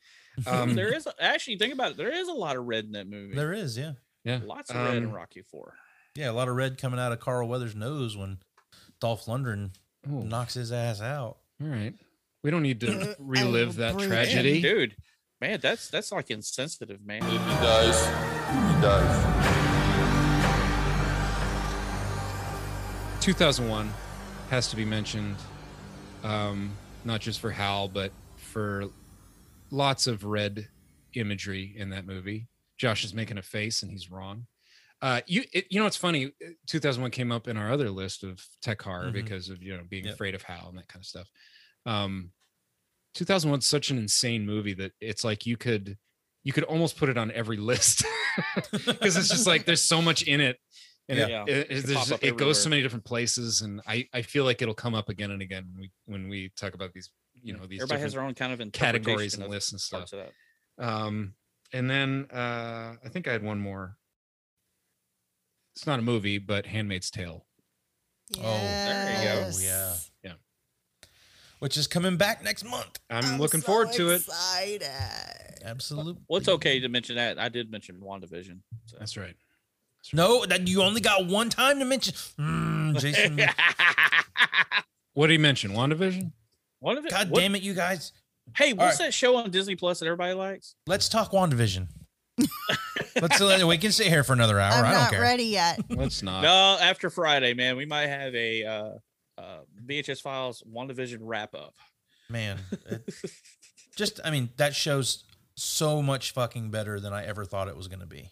[0.47, 1.97] Um, there is actually think about it.
[1.97, 3.35] There is a lot of red in that movie.
[3.35, 4.41] there is yeah yeah.
[4.45, 5.73] Lots of red in Um, Rocky Four.
[6.15, 8.37] yeah a lot of red coming out of carl weathers nose when
[9.01, 9.71] dolph lundgren
[10.07, 11.95] Ooh, knocks his ass out all right.
[12.43, 14.61] We don't need Uh, to relive that will break tragedy.
[14.61, 14.95] dude.
[15.41, 17.23] Man, that's that's like insensitive, man.
[17.23, 20.27] If he dies, he dies.
[23.21, 23.93] 2001
[24.51, 25.37] has to be mentioned
[26.23, 26.73] um
[27.05, 28.85] not just for hal but for
[29.71, 30.69] lots of red
[31.15, 32.49] imagery in that movie
[32.79, 34.47] josh is making a face and he's wrong
[35.03, 38.25] uh you it, you know it's funny uh, 2001 came up in our other list
[38.25, 39.15] of tech horror Mhm.
[39.15, 40.15] because of you know being Yep.
[40.15, 41.29] afraid of hal and that kind of stuff
[41.87, 42.33] um
[43.15, 45.99] 2001 is such an insane movie that it's like you could
[46.45, 48.05] you could almost put it on every list
[48.73, 50.59] because it's just like there's so much in it
[51.09, 51.45] And Yeah.
[51.47, 54.75] it, it, It it goes so many different places, and I, I feel like it'll
[54.75, 57.11] come up again and again when we when we talk about these,
[57.47, 60.01] you know, these Everybody has their own kind of categories and of lists and stuff.
[60.01, 60.85] parts of that.
[60.85, 61.35] Um,
[61.73, 63.97] and then uh, I think I had one more.
[65.75, 67.47] It's not a movie, but ¡Handmaid's Tale.
[68.39, 69.23] Oh, there you go.
[69.23, 69.65] Yes.
[69.65, 69.95] Yeah.
[70.31, 70.37] Yeah.
[71.61, 72.99] Which is coming back next month.
[73.09, 74.23] I'm, looking forward to it.
[74.23, 74.83] Excited.
[75.65, 76.17] Absolutely.
[76.29, 77.39] Well, it's okay to mention that.
[77.39, 78.61] I did mention WandaVision.
[78.87, 78.97] So.
[78.99, 79.37] That's right.
[80.13, 82.15] No, that you only got one time to mention.
[82.39, 83.41] Mm, Jason.
[85.17, 85.71] What did he mention?
[85.71, 86.33] WandaVision?
[86.87, 87.11] WandaVision.
[87.11, 88.13] God what- damn it, you guys.
[88.57, 89.07] Hey, what's right.
[89.07, 90.77] that show on Disney Plus that everybody likes?
[90.87, 91.89] Let's talk WandaVision.
[93.21, 94.73] Let's uh, we can sit here for another hour.
[94.73, 95.21] I'm I don't not care.
[95.21, 95.81] ready yet.
[95.91, 96.43] Let's not.
[96.43, 98.91] No, after Friday, man, we might have a uh,
[99.39, 101.75] uh, VHS Files WandaVision wrap up.
[102.31, 102.59] Man.
[102.87, 103.03] it-
[103.97, 105.25] just I mean, that show's
[105.55, 108.31] so much fucking better than I ever thought it was gonna be.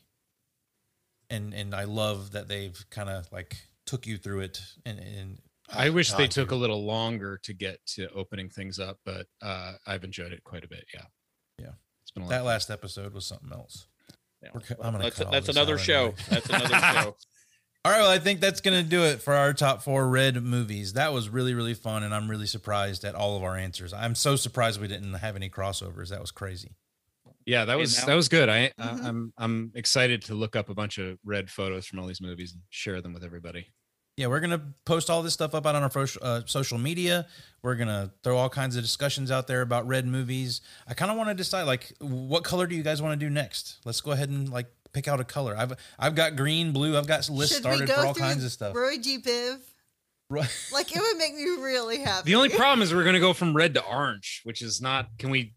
[1.30, 5.38] And and I love that they've kind of like took you through it and and
[5.72, 6.56] I wish they took dude.
[6.56, 10.64] a little longer to get to opening things up, but uh, I've enjoyed it quite
[10.64, 10.84] a bit.
[10.92, 11.04] Yeah.
[11.58, 11.70] Yeah.
[12.02, 12.46] It's been a that of fun.
[12.46, 13.86] last episode was something else.
[14.42, 14.50] Yeah.
[14.54, 16.00] We're I'm gonna That's, cut all that's this another out show.
[16.02, 16.14] anyway.
[16.28, 16.68] That's another
[17.02, 17.16] show.
[17.86, 20.42] All right, well, I think that's going to do it for our top four red
[20.42, 20.94] movies.
[20.94, 23.92] That was really, really fun, and I'm really surprised at all of our answers.
[23.92, 26.08] I'm so surprised we didn't have any crossovers.
[26.08, 26.76] That was crazy.
[27.44, 28.48] Yeah, that was now- that was good.
[28.48, 28.72] I.
[28.78, 32.22] I I'm I'm excited to look up a bunch of red photos from all these
[32.22, 33.66] movies and share them with everybody.
[34.16, 36.78] Yeah, we're going to post all this stuff up out on our fo- uh, social
[36.78, 37.26] media.
[37.62, 40.60] We're going to throw all kinds of discussions out there about red movies.
[40.86, 43.28] I kind of want to decide, like, what color do you guys want to do
[43.28, 43.78] next?
[43.84, 45.54] Let's go ahead and, like, pick out a color.
[45.56, 46.96] I've I've got green, blue.
[46.96, 48.74] I've got lists Should started for all kinds of stuff.
[48.74, 49.18] Roy G.
[49.18, 49.58] Biv?
[50.30, 50.48] Right.
[50.72, 52.30] Like it would make me really happy.
[52.30, 55.10] The only problem is we're gonna go from red to orange, which is not.
[55.18, 55.52] Can we?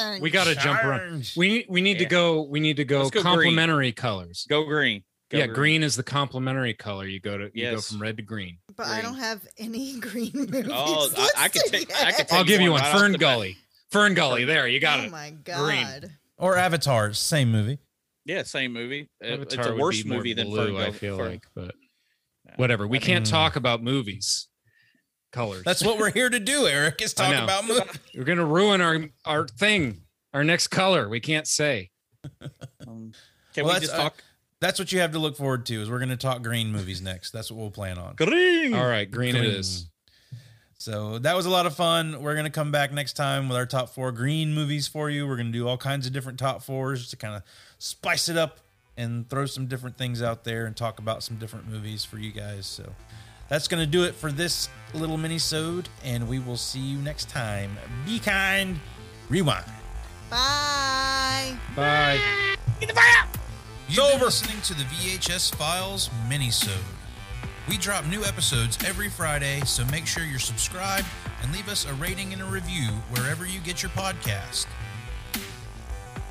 [0.00, 0.22] Orange.
[0.22, 1.32] We got to jump around.
[1.36, 2.42] We we need to go.
[2.42, 4.46] We need to go, Let's go complementary colors.
[4.48, 5.02] Go green.
[5.30, 5.82] Go yeah, green.
[5.82, 7.04] is the complementary color.
[7.06, 8.58] You go to you go from red to green.
[8.76, 10.70] But I don't have any green movies.
[10.72, 12.02] Oh, I, I could listed take.
[12.02, 12.80] I could take I'll give you one.
[12.80, 13.12] right off Fern.
[13.14, 13.56] Gully.
[13.90, 14.44] Fern Gully.
[14.44, 15.06] There, you got oh it.
[15.08, 16.00] Oh my god.
[16.00, 16.12] Green.
[16.38, 17.78] Or Avatar, same movie.
[18.24, 19.08] Yeah, same movie.
[19.22, 20.84] Avatar it's a worse movie than blue, Fern Gully.
[20.84, 21.74] I feel Fern- like, but
[22.56, 22.86] whatever.
[22.86, 24.48] We can't talk about movies.
[25.32, 25.64] Colors.
[25.64, 27.98] That's what we're here to do, Eric, is I talk about movies.
[28.14, 30.02] We're gonna ruin our our thing.
[30.32, 31.08] Our next color.
[31.08, 31.90] We can't say.
[32.86, 33.12] Um,
[33.54, 34.22] can Well, we that's, just uh, talk
[34.60, 35.82] That's what you have to look forward to.
[35.82, 37.30] Is we're going to talk green movies next.
[37.30, 38.14] That's what we'll plan on.
[38.16, 38.74] green?
[38.74, 39.88] All right, green, it is.
[40.78, 42.22] So that was a lot of fun.
[42.22, 45.26] We're going to come back next time with our top four green movies for you.
[45.26, 47.42] We're going to do all kinds of different top fours to kind of
[47.78, 48.60] spice it up
[48.96, 52.30] and throw some different things out there and talk about some different movies for you
[52.30, 52.66] guys.
[52.66, 52.92] So
[53.48, 57.28] that's going to do it for this little mini-sode, and we will see you next
[57.28, 57.76] time.
[58.04, 58.78] Be kind.
[59.28, 59.64] Rewind.
[60.30, 61.56] Bye.
[61.74, 62.20] Bye.
[63.88, 66.72] You've been listening to the VHS Files mini-sode.
[67.68, 71.06] We drop new episodes every Friday, so make sure you're subscribed
[71.40, 74.66] and leave us a rating and a review wherever you get your podcast.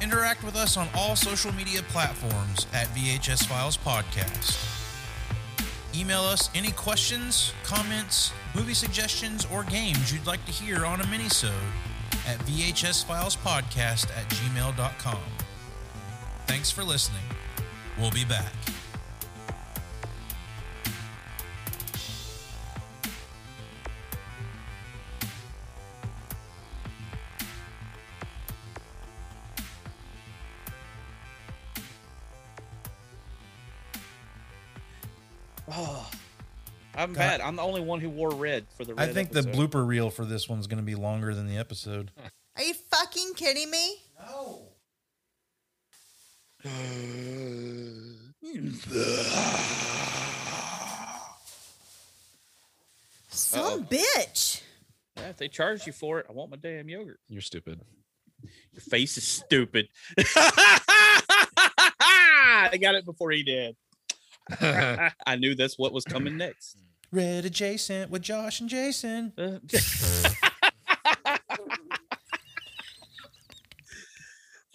[0.02, 4.62] Interact with us on all social media platforms at VHS Files Podcast.
[5.96, 11.06] Email us any questions, comments, movie suggestions, or games you'd like to hear on a
[11.06, 11.54] minisode
[12.28, 15.22] at vhsfilespodcast at gmail.com.
[16.48, 17.24] Thanks for listening.
[17.98, 18.52] We'll be back.
[35.68, 36.10] Oh,
[36.96, 37.18] I'm God.
[37.18, 37.42] bad.
[37.42, 38.94] I'm the only one who wore red for the.
[38.98, 39.54] I think episode.
[39.54, 42.12] the blooper reel for this one's going to be longer than the episode.
[42.56, 43.98] Are you fucking kidding me?
[44.20, 44.75] No.
[53.30, 54.62] Some uh, bitch.
[55.16, 57.20] Yeah, if they charge you for it, I want my damn yogurt.
[57.28, 57.82] You're stupid.
[58.74, 59.88] Your face is stupid.
[62.68, 63.76] I got it before he did.
[64.62, 66.78] I knew that's what was coming next.
[67.12, 69.34] Red adjacent with Josh and Jason.
[69.46, 69.60] Uh,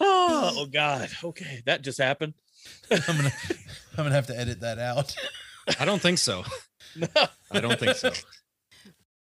[0.01, 1.09] oh, oh God.
[1.23, 2.33] Okay, that just happened.
[2.91, 3.33] I'm gonna,
[3.97, 5.15] I'm gonna have to edit that out.
[5.79, 6.43] I don't think so.
[7.51, 8.11] I don't think so.